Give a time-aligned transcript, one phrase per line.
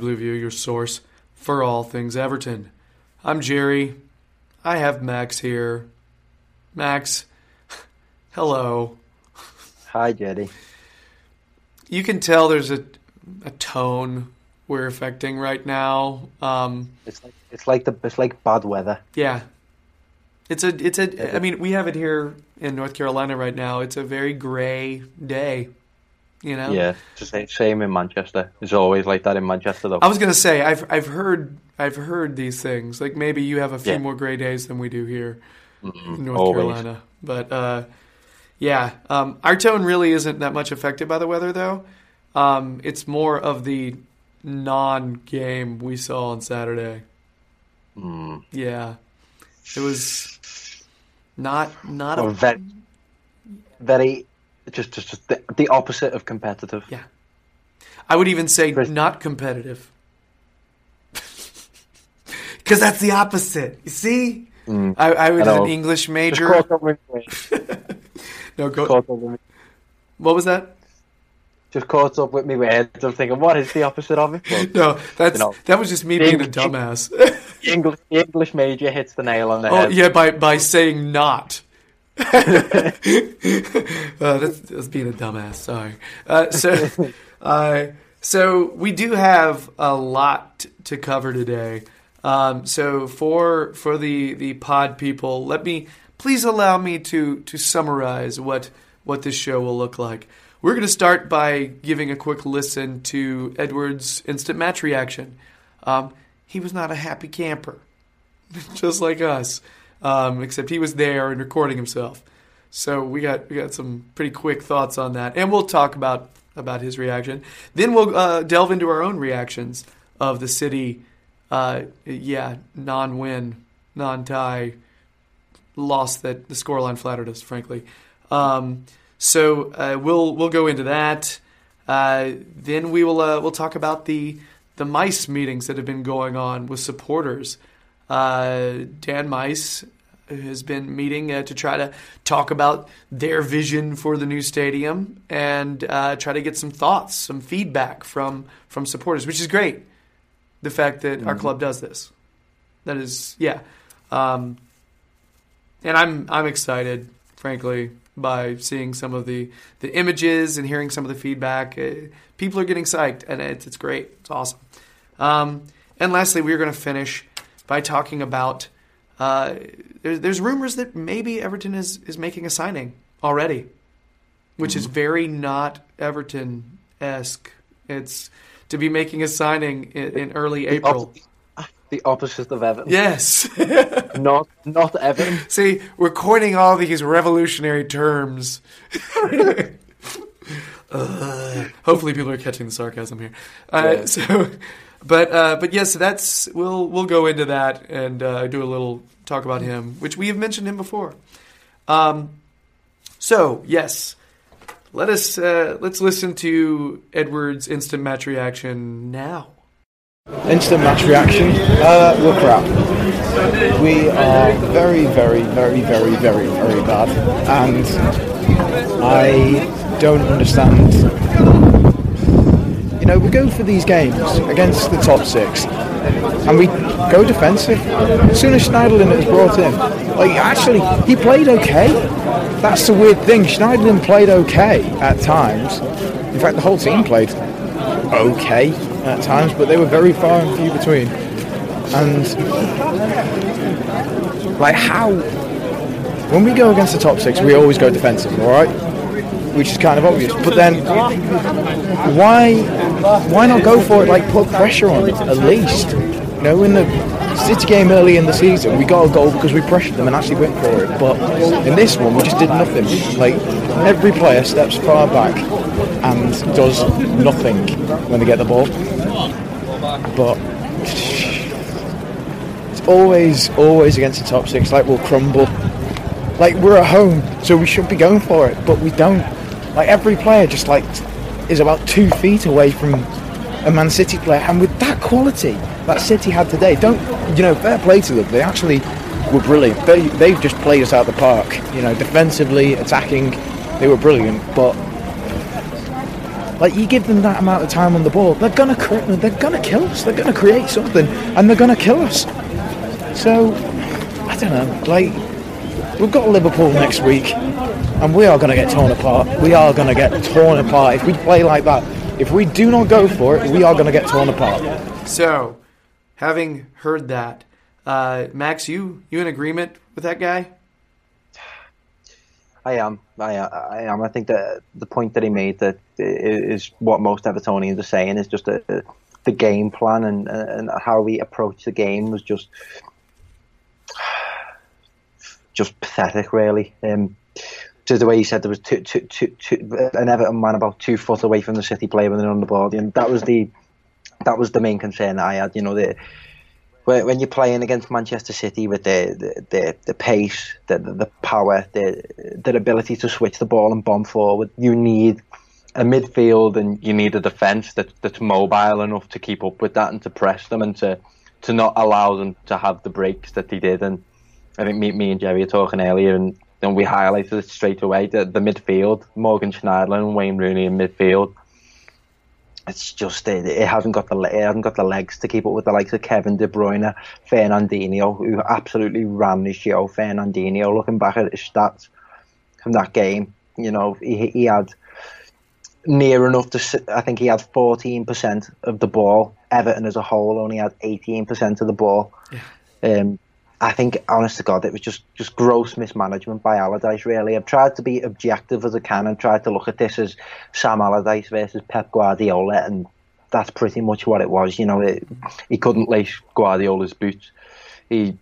[0.00, 1.00] Welcome to Toffee Blue View, your source
[1.34, 2.70] for all things Everton.
[3.22, 3.96] I'm Jerry.
[4.64, 5.88] I have Max here.
[6.74, 7.26] Max,
[8.32, 8.96] hello.
[9.88, 10.48] Hi, Jerry.
[11.88, 12.82] You can tell there's a
[13.44, 14.32] a tone
[14.68, 16.28] we're affecting right now.
[16.40, 19.00] Um, It's like it's like the it's like bad weather.
[19.14, 19.42] yeah,
[20.48, 21.36] it's a it's a.
[21.36, 23.80] I mean, we have it here in North Carolina right now.
[23.80, 25.68] It's a very gray day.
[26.42, 26.72] You know.
[26.72, 28.50] Yeah, it's the same in Manchester.
[28.62, 29.98] It's always like that in Manchester, though.
[30.00, 33.00] I was gonna say I've I've heard I've heard these things.
[33.00, 33.98] Like maybe you have a few Yeah.
[33.98, 35.38] more gray days than we do here
[35.82, 36.56] in North always.
[36.64, 37.02] Carolina.
[37.22, 37.84] But uh,
[38.58, 41.84] yeah, um, our tone really isn't that much affected by the weather, though.
[42.34, 43.96] Um, it's more of the
[44.42, 47.02] non-game we saw on Saturday.
[47.96, 48.44] Mm.
[48.52, 48.94] Yeah,
[49.76, 50.38] it was
[51.36, 52.60] not not Well, a very,
[53.80, 54.26] very,
[54.72, 56.84] just just, just the, the opposite of competitive.
[56.88, 57.02] yeah.
[58.08, 59.90] I would even say Chris- not competitive.
[62.58, 63.80] Because that's the opposite.
[63.84, 64.46] You see?
[64.68, 64.72] I,
[65.12, 65.48] I was Mm.
[65.48, 66.46] I an English major.
[66.46, 67.26] caught up with me.
[68.58, 68.86] No, go.
[68.86, 69.38] Caught up me.
[70.18, 70.76] What was that?
[71.72, 73.02] Just caught up with me words.
[73.02, 74.74] I'm thinking, what is the opposite of it?
[74.74, 77.08] No, that's You know, that was just me being a dumbass.
[77.10, 79.92] the English, the English major hits the nail on the oh head.
[79.94, 81.62] yeah, by by saying not.
[84.20, 85.54] uh, that's, that's being a dumbass.
[85.54, 85.94] Sorry.
[86.26, 87.86] Uh, so, uh,
[88.20, 91.82] so we do have a lot to cover today.
[92.22, 95.86] Um, so for for the the pod people, let me
[96.18, 98.68] please allow me to to summarize what
[99.04, 100.28] what this show will look like.
[100.60, 105.38] We're going to start by giving a quick listen to Edward's instant match reaction.
[105.84, 106.12] Um,
[106.46, 107.78] he was not a happy camper
[108.74, 109.60] just like us,
[110.02, 112.22] um, except he was there and recording himself.
[112.70, 116.30] So we got we got some pretty quick thoughts on that, and we'll talk about
[116.56, 117.42] about his reaction.
[117.74, 119.84] Then we'll uh, delve into our own reactions
[120.20, 121.02] of the city.
[121.50, 123.56] Uh, yeah, non-win,
[123.96, 124.74] non-tie,
[125.74, 127.84] loss that the scoreline flattered us, frankly.
[128.30, 128.84] Um,
[129.18, 131.40] so uh, we'll we'll go into that.
[131.88, 134.38] Uh, then we will uh, we'll talk about the
[134.76, 137.58] the Meis meetings that have been going on with supporters.
[138.10, 139.84] Uh, Dan Meis
[140.28, 141.92] has been meeting uh, to try to
[142.24, 147.14] talk about their vision for the new stadium and uh, try to get some thoughts,
[147.14, 149.82] some feedback from from supporters, which is great.
[150.62, 152.10] The fact that our club does this,
[152.84, 153.60] that is, yeah.
[154.10, 154.58] Um,
[155.82, 159.50] and I'm I'm excited, frankly, by seeing some of the
[159.80, 161.78] the images and hearing some of the feedback.
[161.78, 164.10] Uh, people are getting psyched, and it's it's great.
[164.20, 164.58] It's awesome.
[165.18, 165.62] Um,
[165.98, 167.24] and lastly, we're going to finish
[167.70, 168.66] by talking about.
[169.18, 169.54] Uh,
[170.02, 173.66] there's, there's rumors that maybe Everton is is making a signing already,
[174.56, 177.50] which is very not Everton esque.
[177.88, 178.28] It's
[178.70, 181.14] to be making a signing in, in early The April.
[181.56, 182.90] op- the opposite of Everton.
[182.92, 183.48] Yes.
[184.16, 185.38] Not not Everton.
[185.48, 188.62] See, we're coining all these revolutionary terms.
[190.92, 193.30] Uh, hopefully, people are catching the sarcasm here.
[193.72, 194.04] Uh, Yeah.
[194.06, 194.50] So,
[195.04, 199.02] but uh, but yes, that's we'll we'll go into that and uh, do a little
[199.24, 201.14] talk about him, which we have mentioned him before.
[201.88, 202.30] Um,
[203.18, 204.16] so yes,
[204.92, 209.48] let us uh, let's listen to Edward's instant match reaction now.
[210.46, 211.50] Instant match reaction.
[211.50, 212.62] Uh, we're crap.
[213.80, 217.08] We are very, very, very, very, very, very bad.
[217.48, 217.86] And
[219.02, 221.89] I don't understand.
[223.10, 226.66] Know, we go for these games against the top six and we
[227.10, 227.76] go defensive.
[227.80, 229.76] As soon as Schneiderlin is brought in,
[230.16, 231.88] like, actually, he played okay.
[232.62, 233.42] That's the weird thing.
[233.42, 235.80] Schneiderlin played okay at times.
[236.32, 237.30] In fact, the whole team played
[238.12, 238.70] okay
[239.02, 241.08] at times, but they were very far and few between.
[241.92, 242.24] And
[244.60, 245.10] like how
[246.30, 248.89] when we go against the top six, we always go defensive, all right?
[249.54, 250.32] Which is kind of obvious.
[250.32, 250.84] But then
[252.16, 252.54] why
[253.28, 254.08] why not go for it?
[254.08, 255.90] Like put pressure on at least.
[255.90, 256.84] You know, in the
[257.36, 260.16] City game early in the season, we got a goal because we pressured them and
[260.16, 260.98] actually went for it.
[260.98, 261.16] But
[261.66, 262.84] in this one, we just did nothing.
[263.18, 263.34] Like
[263.86, 265.36] every player steps far back
[266.04, 266.82] and does
[267.24, 267.56] nothing
[268.08, 268.66] when they get the ball.
[270.16, 270.38] But
[272.72, 274.70] it's always, always against the top six.
[274.72, 275.46] Like we'll crumble.
[276.38, 279.20] Like we're at home, so we should be going for it, but we don't.
[279.74, 280.84] Like every player just like
[281.50, 282.94] is about two feet away from
[283.64, 285.52] a Man City player, and with that quality
[285.86, 287.00] that City had today, don't
[287.36, 287.54] you know?
[287.54, 288.30] Fair play to them.
[288.30, 288.78] They actually
[289.32, 289.78] were brilliant.
[289.86, 291.56] They they've just played us out the park.
[291.74, 293.30] You know, defensively, attacking,
[293.78, 294.42] they were brilliant.
[294.54, 294.74] But
[296.60, 298.76] like you give them that amount of time on the ball, they're gonna
[299.16, 300.02] they're gonna kill us.
[300.04, 302.22] They're gonna create something, and they're gonna kill us.
[303.20, 303.54] So
[304.28, 304.82] I don't know.
[304.86, 305.12] Like
[305.98, 307.34] we've got Liverpool next week,
[308.00, 309.40] and we are gonna get torn apart.
[309.40, 311.82] We are gonna get torn apart if we play like that.
[312.18, 314.62] If we do not go for it, we are gonna get torn apart.
[315.06, 315.58] So,
[316.16, 317.44] having heard that,
[317.84, 320.48] uh, Max, you you in agreement with that guy?
[322.64, 323.00] I am.
[323.18, 324.02] I, I am.
[324.02, 328.16] I think that the point that he made that is what most Evertonians are saying
[328.16, 328.82] is just a,
[329.24, 332.48] the game plan and and how we approach the game was just
[335.52, 336.72] just pathetic, really.
[336.82, 337.16] Um,
[337.90, 340.96] to the way he said there was two, two, two, an Everton man about two
[340.96, 343.50] foot away from the City player when they're on the ball, and that was the
[344.24, 345.56] that was the main concern that I had.
[345.56, 345.96] You know, the
[346.84, 352.04] when you're playing against Manchester City with the the, the pace, the, the power, the
[352.44, 355.20] the ability to switch the ball and bomb forward, you need
[355.74, 359.74] a midfield and you need a defence that that's mobile enough to keep up with
[359.74, 360.96] that and to press them and to
[361.42, 363.82] to not allow them to have the breaks that they did.
[363.82, 364.04] And
[364.58, 367.82] I think me, me and Jerry were talking earlier, and then we highlighted it straight
[367.82, 368.06] away.
[368.06, 371.34] The, the midfield, Morgan Schneiderlin and Wayne Rooney in midfield
[372.70, 375.52] it's just it, it, hasn't got the it hasn't got the legs to keep up
[375.52, 376.94] with the likes of Kevin De Bruyne,
[377.28, 379.88] Fernandinho, who absolutely ran the show.
[379.88, 381.88] Fernandinho, looking back at his stats
[382.62, 384.70] from that game, you know, he, he had
[385.86, 386.84] near enough to.
[386.88, 389.34] I think he had 14% of the ball.
[389.50, 392.12] Everton as a whole only had 18% of the ball.
[392.30, 393.00] Yeah.
[393.00, 393.18] Um,
[393.60, 397.36] I think, honest to God, it was just, just gross mismanagement by Allardyce, really.
[397.36, 400.16] I've tried to be objective as I can and tried to look at this as
[400.52, 402.86] Sam Allardyce versus Pep Guardiola, and
[403.30, 404.58] that's pretty much what it was.
[404.58, 405.06] You know, it,
[405.50, 407.30] he couldn't lace Guardiola's boots.
[407.90, 408.16] He,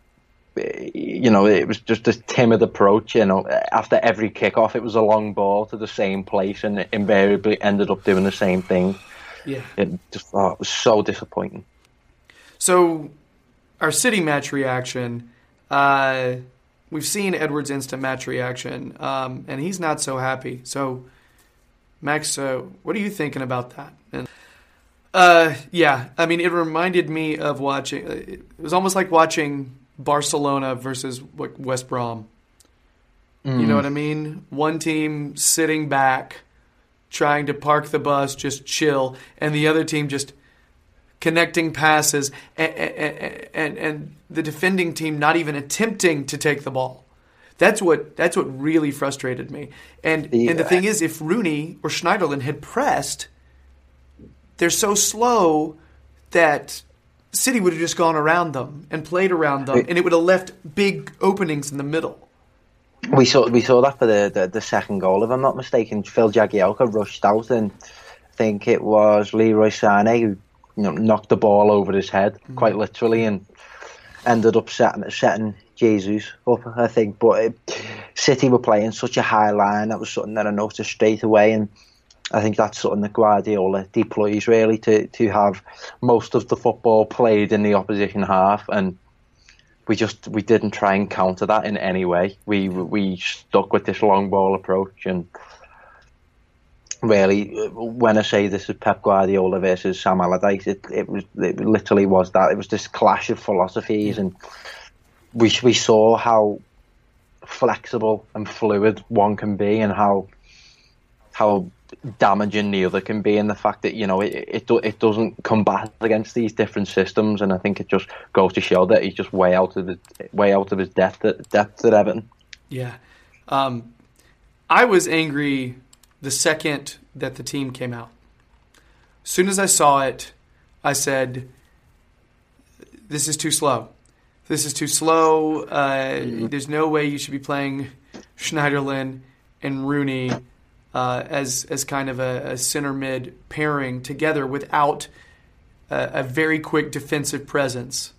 [0.56, 3.14] you know, it was just a timid approach.
[3.14, 6.80] You know, after every kickoff, it was a long ball to the same place, and
[6.80, 8.98] it invariably ended up doing the same thing.
[9.46, 11.64] Yeah, it just oh, it was so disappointing.
[12.58, 13.10] So
[13.80, 15.30] our city match reaction,
[15.70, 16.36] uh,
[16.90, 20.60] we've seen Edwards' instant match reaction, um, and he's not so happy.
[20.64, 21.04] So,
[22.00, 23.92] Max, uh, what are you thinking about that?
[24.12, 24.28] And,
[25.12, 28.06] uh, yeah, I mean, it reminded me of watching.
[28.06, 32.28] Uh, it was almost like watching Barcelona versus West Brom.
[33.44, 33.60] Mm.
[33.60, 33.76] You know mm.
[33.76, 34.46] what I mean?
[34.50, 36.42] One team sitting back,
[37.10, 40.32] trying to park the bus, just chill, and the other team just
[41.20, 42.74] connecting passes, and,
[43.54, 47.06] and, and, the defending team not even attempting to take the ball.
[47.56, 49.70] That's what that's what really frustrated me.
[50.04, 50.50] And yeah.
[50.50, 53.28] and the uh, thing is, if Rooney or Schneiderlin had pressed,
[54.58, 55.76] they're so slow
[56.30, 56.82] that
[57.32, 60.22] City would have just gone around them and played around them, and it would have
[60.22, 62.28] left big openings in the middle.
[63.10, 66.02] We saw we saw that for the, the, the second goal, if I'm not mistaken.
[66.02, 70.36] Phil Jagielka rushed out, and I think it was Leroy Sané who
[70.78, 72.54] you know, knocked the ball over his head, mm-hmm.
[72.54, 73.44] quite literally, and
[74.24, 77.18] ended up setting, setting Jesus up, I think.
[77.18, 77.82] But it,
[78.14, 81.52] City were playing such a high line, that was something that I noticed straight away,
[81.52, 81.68] and
[82.30, 85.64] I think that's something that Guardiola deploys really to, to have
[86.00, 88.96] most of the football played in the opposition half, and
[89.88, 92.38] we just we didn't try and counter that in any way.
[92.46, 95.26] We we stuck with this long ball approach and
[97.02, 101.60] really, when I say this is Pep Guardiola versus Sam Allardyce, it, it was it
[101.60, 102.50] literally was that.
[102.50, 104.34] It was this clash of philosophies, and
[105.32, 106.60] we we saw how
[107.44, 110.28] flexible and fluid one can be, and how
[111.32, 111.70] how
[112.18, 115.42] damaging the other can be, and the fact that you know it it, it doesn't
[115.44, 119.14] combat against these different systems, and I think it just goes to show that he's
[119.14, 119.98] just way out of the
[120.32, 122.28] way out of his depth at depth at Everton.
[122.68, 122.94] Yeah,
[123.48, 123.94] um,
[124.68, 125.76] I was angry
[126.20, 128.10] the second that the team came out.
[129.24, 130.32] As soon as I saw it,
[130.82, 131.48] I said,
[133.08, 133.90] This is too slow.
[134.48, 135.64] This is too slow.
[135.64, 137.88] Uh, there's no way you should be playing
[138.38, 139.20] Schneiderlin
[139.62, 140.32] and Rooney
[140.94, 145.08] uh, as as kind of a, a, center mid pairing together without
[145.90, 148.14] a, a very quick defensive presence.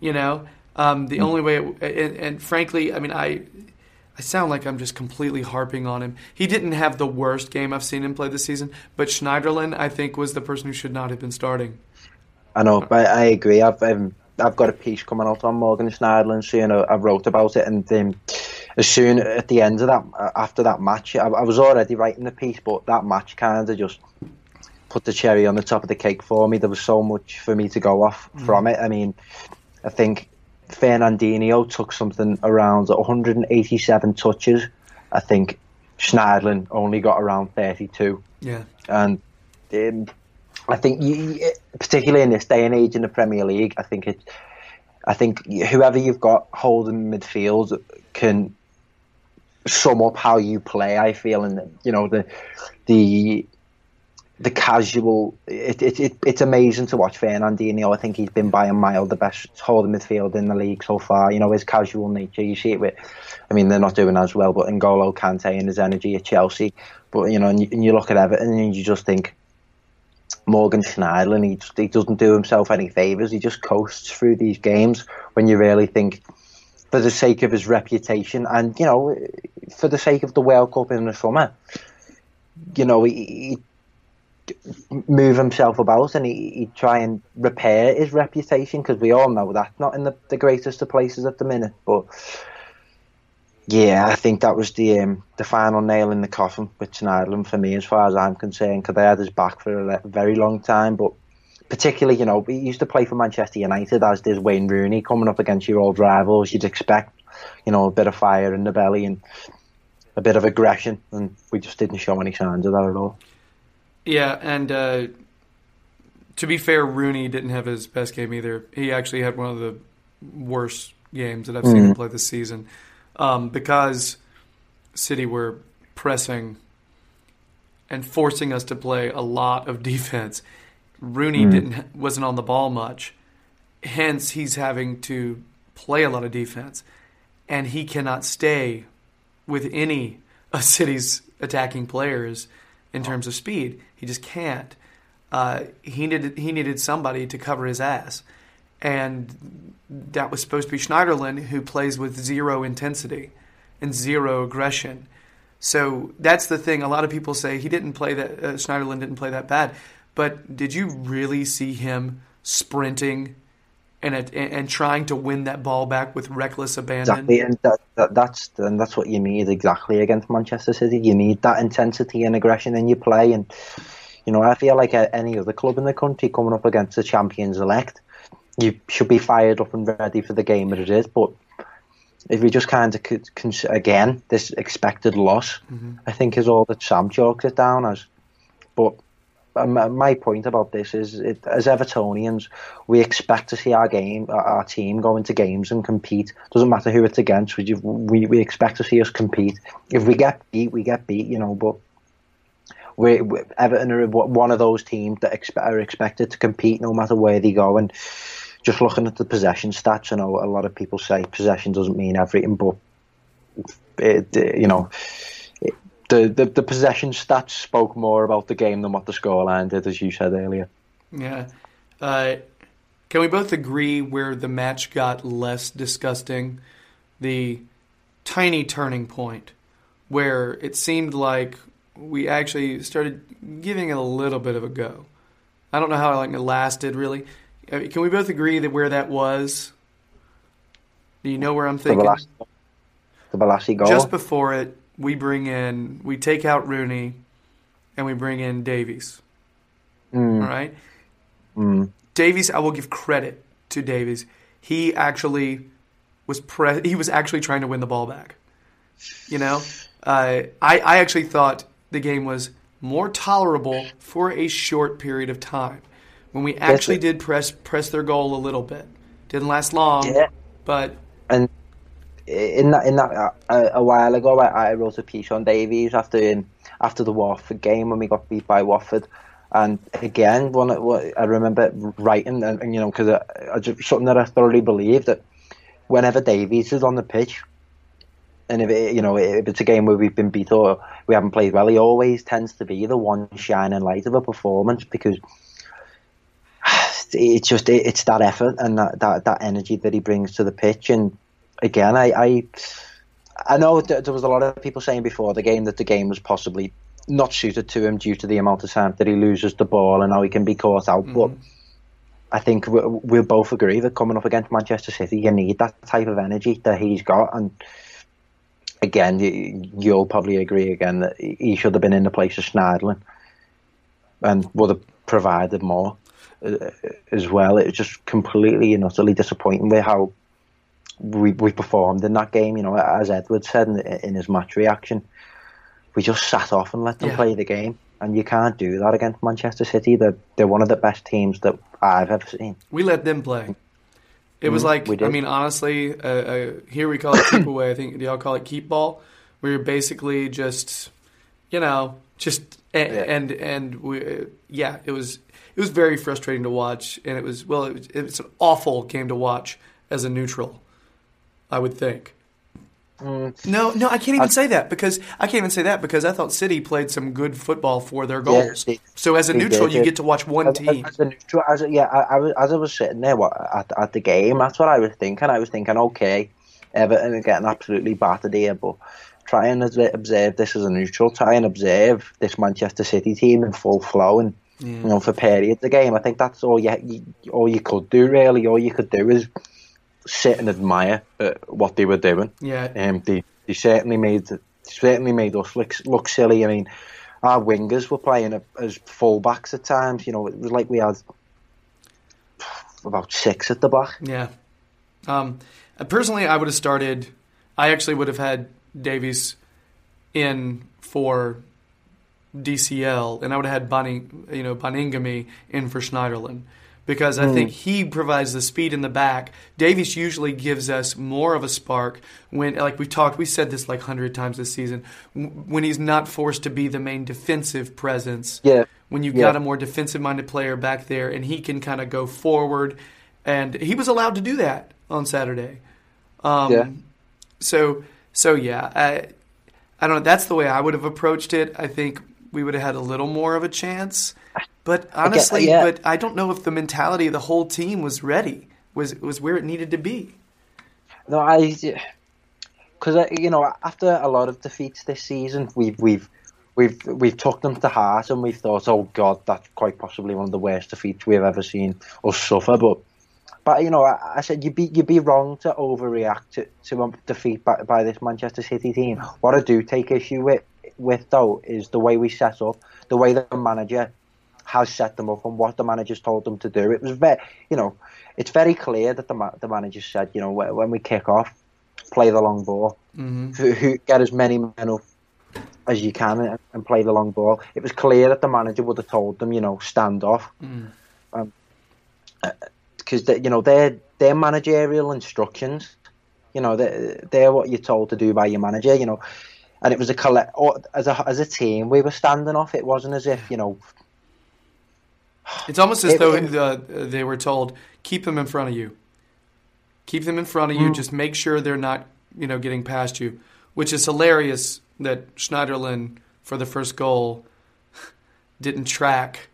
[0.00, 1.22] You know, um, the mm.
[1.22, 3.42] only way, it, and, and, frankly, I mean, I
[4.16, 6.16] I sound like I'm just completely harping on him.
[6.32, 9.88] He didn't have the worst game I've seen him play this season, but Schneiderlin, I
[9.88, 11.78] think, was the person who should not have been starting.
[12.54, 13.60] I know, but I agree.
[13.60, 16.70] I've um, I've got a piece coming out on Morgan Schneiderlin soon.
[16.70, 18.14] I, I wrote about it, and um,
[18.76, 21.96] as soon at the end of that, uh, after that match, I, I was already
[21.96, 23.98] writing the piece, but that match kind of just
[24.88, 26.58] put the cherry on the top of the cake for me.
[26.58, 28.78] There was so much for me to go off from it.
[28.78, 29.14] I mean,
[29.82, 30.28] I think
[30.68, 34.66] Fernandinho took something around 187 touches.
[35.12, 35.58] I think
[35.98, 38.64] Schneiderlin only got around 32 Yeah.
[38.88, 39.20] and
[39.72, 40.06] um,
[40.68, 41.38] I think you,
[41.78, 44.20] particularly in this day and age in the Premier League, I think it.
[45.06, 47.78] I think whoever you've got holding midfield
[48.14, 48.54] can
[49.66, 50.96] sum up how you play.
[50.96, 52.24] I feel, and you know the
[52.86, 53.46] the
[54.44, 55.36] the casual.
[55.46, 57.92] It, it, it it's amazing to watch Fernandinho.
[57.92, 60.98] I think he's been by a mile the best holding midfield in the league so
[60.98, 61.32] far.
[61.32, 62.42] You know his casual nature.
[62.42, 62.94] You see it with.
[63.50, 66.74] I mean, they're not doing as well, but N'Golo Kante and his energy at Chelsea.
[67.10, 69.34] But you know, and you, and you look at Everton and you just think
[70.46, 73.30] Morgan Schneiderlin, he, just, he doesn't do himself any favours.
[73.30, 76.22] He just coasts through these games when you really think,
[76.90, 79.16] for the sake of his reputation and, you know,
[79.76, 81.52] for the sake of the World Cup in the summer,
[82.76, 83.58] you know, he, he
[85.08, 89.52] move himself about and he, he try and repair his reputation because we all know
[89.52, 91.72] that not in the, the greatest of places at the minute.
[91.86, 92.04] But
[93.66, 97.46] yeah, I think that was the um, the final nail in the coffin with Schneiderlin
[97.46, 100.34] for me, as far as I'm concerned, because they had his back for a very
[100.34, 100.96] long time.
[100.96, 101.12] But
[101.70, 105.28] particularly, you know, he used to play for Manchester United, as did Wayne Rooney, coming
[105.28, 106.52] up against your old rivals.
[106.52, 107.18] You'd expect,
[107.64, 109.22] you know, a bit of fire in the belly and
[110.16, 113.18] a bit of aggression, and we just didn't show any signs of that at all.
[114.04, 115.06] Yeah, and uh,
[116.36, 118.66] to be fair, Rooney didn't have his best game either.
[118.72, 119.76] He actually had one of the
[120.36, 122.66] worst games that I've seen him play this season
[123.16, 124.16] um, because
[124.94, 125.58] City were
[125.94, 126.56] pressing
[127.88, 130.42] and forcing us to play a lot of defense.
[131.00, 133.14] Rooney didn't wasn't on the ball much,
[133.82, 135.42] hence he's having to
[135.74, 136.82] play a lot of defense,
[137.48, 138.84] and he cannot stay
[139.46, 140.18] with any
[140.52, 142.48] of City's attacking players
[142.94, 143.80] in terms of speed.
[143.94, 144.74] He just can't.
[145.32, 148.22] Uh, he needed he needed somebody to cover his ass,
[148.80, 153.32] and that was supposed to be Schneiderlin, who plays with zero intensity
[153.80, 155.08] and zero aggression.
[155.58, 156.82] So that's the thing.
[156.82, 158.30] A lot of people say he didn't play that.
[158.32, 159.74] Uh, Schneiderlin didn't play that bad,
[160.14, 163.34] but did you really see him sprinting
[164.04, 167.14] and and, and trying to win that ball back with reckless abandon?
[167.14, 170.98] Exactly, and that, that, that's and that's what you need exactly against Manchester City.
[170.98, 173.50] You need that intensity and aggression in your play, and
[174.26, 176.96] you know I feel like uh, any other club in the country coming up against
[176.96, 178.00] the champions elect,
[178.58, 181.06] you should be fired up and ready for the game that it is.
[181.06, 181.32] But
[182.28, 183.00] if we just kind of
[183.70, 185.94] again this expected loss, mm-hmm.
[186.06, 188.04] I think is all that Sam chalks it down as.
[188.76, 188.94] But
[189.54, 192.48] my point about this is, it, as Evertonians,
[192.86, 196.32] we expect to see our game, our- team go into games and compete.
[196.52, 197.56] Doesn't matter who it's against.
[197.56, 199.58] We, we we expect to see us compete.
[199.92, 201.26] If we get beat, we get beat.
[201.26, 201.76] You know, but
[202.96, 203.20] we
[203.58, 207.52] Everton are one of those teams that are expected to compete no matter where they
[207.52, 207.78] go.
[207.78, 207.92] And
[208.62, 211.96] just looking at the possession stats, I know a lot of people say possession doesn't
[211.96, 212.76] mean everything, but
[213.98, 214.90] it, you know.
[216.08, 219.86] The, the the possession stats spoke more about the game than what the scoreline did,
[219.86, 220.68] as you said earlier.
[221.10, 221.48] Yeah.
[222.00, 222.36] Uh,
[223.08, 226.60] can we both agree where the match got less disgusting?
[227.20, 227.60] The
[228.24, 229.52] tiny turning point
[230.08, 231.58] where it seemed like
[231.96, 233.22] we actually started
[233.60, 235.06] giving it a little bit of a go.
[235.72, 237.24] I don't know how long it lasted, really.
[237.72, 239.72] I mean, Can we both agree that where that was?
[241.22, 242.06] Do you know where I'm The thinking?
[242.06, 242.26] Bolasie,
[243.32, 243.88] the Bolasie goal.
[243.88, 247.14] Just before it, we bring in, we take out Rooney,
[247.96, 249.20] and we bring in Davies.
[250.14, 250.74] All right.
[252.14, 254.26] Davies, I will give credit to Davies.
[254.60, 255.66] He actually
[256.26, 258.36] was pre- he was actually trying to win the ball back.
[259.28, 259.60] You know,
[260.04, 265.40] uh, I I actually thought the game was more tolerable for a short period of
[265.40, 265.82] time
[266.32, 268.86] when we actually did press press their goal a little bit.
[269.28, 270.28] Didn't last long, Yeah.
[270.64, 270.94] but
[271.28, 271.48] and
[272.26, 275.94] in that in that uh, a while ago, I, I wrote a piece on Davies
[275.94, 276.44] after
[276.80, 279.06] after the Watford game when we got beat by Watford.
[279.52, 283.20] And again, one I remember writing, and, and you know, because
[283.84, 285.22] something that I thoroughly believe that
[285.86, 287.42] whenever Davies is on the pitch,
[288.48, 291.14] and if it, you know if it's a game where we've been beat or we
[291.14, 294.84] haven't played well, he always tends to be the one shining light of a performance
[294.84, 295.18] because
[297.12, 300.52] it's just it's that effort and that, that that energy that he brings to the
[300.52, 300.90] pitch.
[300.90, 301.16] And
[301.64, 302.44] again, I I,
[303.46, 306.08] I know there was a lot of people saying before the game that the game
[306.08, 306.72] was possibly
[307.08, 310.02] not suited to him due to the amount of time that he loses the ball
[310.02, 311.30] and how he can be caught out, but.
[312.32, 315.80] I think we, we'll both agree that coming up against Manchester City, you need that
[315.86, 317.32] type of energy that he's got.
[317.32, 317.52] And
[318.82, 322.44] again, you, you'll probably agree again that he should have been in the place of
[322.44, 323.00] Schneiderlin.
[324.24, 325.96] and would have provided more
[326.44, 326.70] uh,
[327.12, 327.58] as well.
[327.58, 330.12] It was just completely and utterly disappointing with how
[330.98, 332.56] we we performed in that game.
[332.56, 335.06] You know, as Edward said in, in his match reaction,
[335.94, 337.16] we just sat off and let them Yeah.
[337.16, 337.78] play the game.
[338.00, 339.96] And you can't do that against Manchester City.
[339.96, 342.56] They're, they're one of the best teams that I've ever seen.
[342.70, 343.54] We let them play.
[344.40, 345.06] It was like, we did.
[345.06, 347.70] I mean, honestly, uh, uh, here we call it keep away.
[347.70, 349.00] I think y'all call it keep ball,
[349.40, 350.90] where you're basically just,
[351.50, 355.18] you know, just and and, and we, uh, yeah, it was
[355.56, 358.26] it was very frustrating to watch, and it was well, it was, it was an
[358.38, 359.58] awful game to watch
[359.88, 360.60] as a neutral.
[361.54, 362.14] I would think.
[363.00, 363.46] Mm.
[363.46, 366.12] No, no, I can't even say that because I can't even say that because I
[366.12, 368.64] thought City played some good football for their goals.
[368.64, 369.84] they- so as a neutral, did, you yeah.
[369.84, 370.84] get to watch one As, team.
[370.84, 373.16] as a neutral, as yeah, I, I was, as I was sitting there
[373.54, 375.28] at, at the game, that's what I was thinking.
[375.28, 376.30] I was thinking, okay,
[376.72, 378.76] Everton are getting absolutely battered here, but
[379.24, 381.10] try and observe this as a neutral.
[381.10, 385.58] Try and observe this Manchester City team in full flow and you know for periods
[385.58, 385.94] of the game.
[385.94, 388.46] I think that's all you, you all you could do really.
[388.46, 389.26] All you could do is
[390.06, 392.30] sit and admire uh, what they were doing.
[392.40, 392.70] Yeah.
[392.74, 394.28] Um, they they certainly made
[394.62, 396.44] certainly made us look look silly.
[396.44, 396.68] I mean,
[397.22, 400.06] our wingers were playing as fullbacks at times.
[400.06, 400.96] You know, it was like we had
[402.84, 403.98] about six at the back.
[404.00, 404.28] Yeah.
[405.06, 405.38] Um,
[405.88, 407.08] personally, I would have started.
[407.56, 409.36] I actually would have had Davies
[410.12, 411.36] in for
[412.36, 416.42] DCL, and I would have had Bunning, you know, Baningime in for Schneiderlin
[416.86, 419.32] because I think he provides the speed in the back.
[419.56, 422.00] Davies usually gives us more of a spark
[422.30, 426.08] when, like we talked, we said this like hundred times this season, when he's not
[426.08, 428.64] forced to be the main defensive presence Yeah.
[428.90, 429.22] when you've Yeah.
[429.22, 432.76] got a more defensive minded player back there and he can kind of go forward
[433.24, 435.58] and he was allowed to do that on Saturday.
[436.22, 436.66] Um, Yeah.
[437.40, 439.06] so so yeah, I
[439.80, 441.54] I don't know, that's the way I would have approached it.
[441.58, 442.00] I think
[442.34, 444.14] we would have had a little more of a chance.
[444.64, 445.62] But honestly, yeah.
[445.62, 448.48] but I don't know if the mentality of the whole team was ready.
[448.74, 450.14] Was was where it needed to be.
[451.08, 451.54] No, I
[452.80, 456.08] because you know after a lot of defeats this season, we've we've
[456.56, 460.24] we've we've took them to heart and we've thought, oh God, that's quite possibly one
[460.24, 462.56] of the worst defeats we've ever seen us suffer.
[462.56, 462.78] But
[463.44, 466.84] but you know, I, I said you'd be you'd be wrong to overreact to, to
[466.84, 468.98] a defeat by, by this Manchester City team.
[469.20, 470.42] What I do take issue with
[470.78, 472.56] with though is the way we set up,
[472.88, 473.92] the way the manager
[474.44, 476.70] has set them up and what the manager's told them to do.
[476.70, 477.18] It was very,
[477.50, 477.76] you know,
[478.16, 481.34] it's very clear that the ma- the manager said, you know, when we kick off,
[481.92, 483.32] play the long ball, Mm-hmm.
[483.32, 484.82] who, who get as many men up
[485.66, 487.40] as you can and, and play the long ball.
[487.56, 490.70] It was clear that the manager would have told them, you know, stand off, mm.
[491.12, 491.32] um,
[492.22, 492.30] uh,
[492.76, 495.74] because you know their their managerial instructions,
[496.34, 499.00] you know, they're, they're what you're told to do by your manager, you know.
[499.64, 502.54] And it was a collect or as a as a team we were standing off.
[502.54, 503.58] It wasn't as if you know
[505.48, 508.54] It's almost as It- though it- uh, they were told, keep them in front of
[508.56, 508.76] you.
[509.86, 510.68] Keep them in front of you.
[510.68, 510.74] Mm.
[510.74, 513.20] Just make sure they're not, you know, getting past you.
[513.54, 517.24] Which is hilarious that Schneiderlin, for the first goal,
[518.40, 519.28] didn't track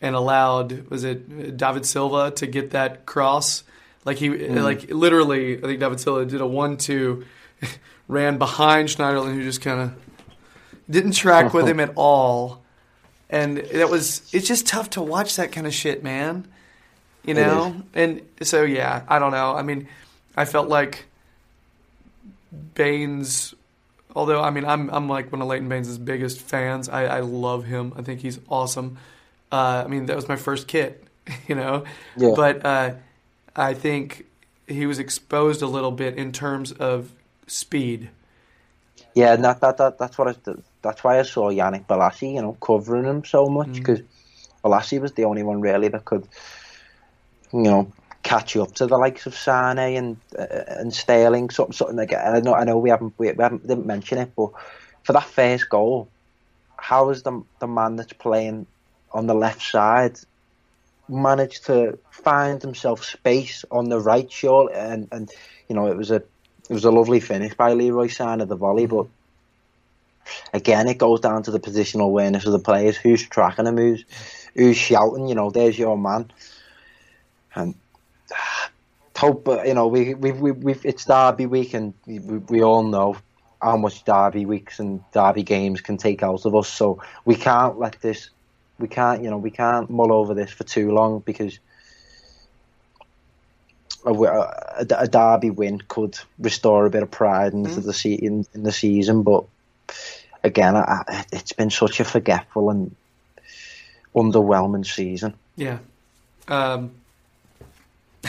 [0.00, 3.62] and allowed, was it uh, David Silva to get that cross?
[4.04, 4.62] Like he, mm.
[4.62, 7.24] like literally, I think David Silva did a one-two,
[8.08, 9.94] ran behind Schneiderlin, who just kind of
[10.88, 12.62] didn't track with him at all.
[13.28, 16.46] And that was it's just tough to watch that kind of shit man.
[17.24, 17.82] You know?
[17.92, 19.54] and so yeah i don't know.
[19.56, 19.88] I mean
[20.36, 21.06] i felt like
[22.74, 23.54] baines
[24.14, 26.88] although i mean i'm i'm like one of leighton baines' biggest fans.
[26.88, 27.92] I i love him.
[27.96, 28.98] I think he's awesome.
[29.50, 31.02] Uh i mean that was my first kit
[31.48, 31.82] you know?
[32.16, 32.32] Yeah.
[32.36, 32.94] but uh
[33.56, 34.26] i think
[34.68, 37.10] he was exposed a little bit in terms of
[37.46, 38.10] speed
[39.14, 42.42] Yeah, and that, that, that that's what I, that's why I saw Yannick Bolasie, you
[42.42, 44.00] know, covering him so much because
[44.64, 46.26] Balassi was the only one really that could,
[47.52, 50.46] you know, catch up to the likes of Sane and uh,
[50.80, 52.34] and Sterling, something something like that.
[52.34, 54.50] I know I know we haven't we, we haven't didn't mention it, but
[55.04, 56.08] for that first goal,
[56.76, 58.66] how has the the man that's playing
[59.12, 60.18] on the left side
[61.08, 65.30] managed to find himself space on the right shore and and
[65.68, 66.20] you know it was a
[66.68, 68.96] it was a lovely finish by Leroy Sane of the volley, mm-hmm.
[68.96, 69.06] but
[70.52, 72.96] again, it goes down to the positional awareness of the players.
[72.96, 73.76] Who's tracking him?
[73.76, 74.04] Who's
[74.54, 75.28] who's shouting?
[75.28, 76.30] You know, there's your man.
[77.54, 77.74] And
[79.16, 82.82] hope you know we we we we've, it's Derby week, and we, we we all
[82.82, 83.16] know
[83.62, 86.68] how much Derby weeks and Derby games can take out of us.
[86.68, 88.30] So we can't let this.
[88.78, 91.58] We can't, you know, we can't mull over this for too long because
[94.06, 98.46] a, a, a derby win could restore a bit of pride into the se- in,
[98.54, 99.22] in the season.
[99.22, 99.44] But
[100.42, 102.94] again, I, I, it's been such a forgetful and
[104.14, 105.34] underwhelming season.
[105.56, 105.78] Yeah.
[106.48, 106.92] Um,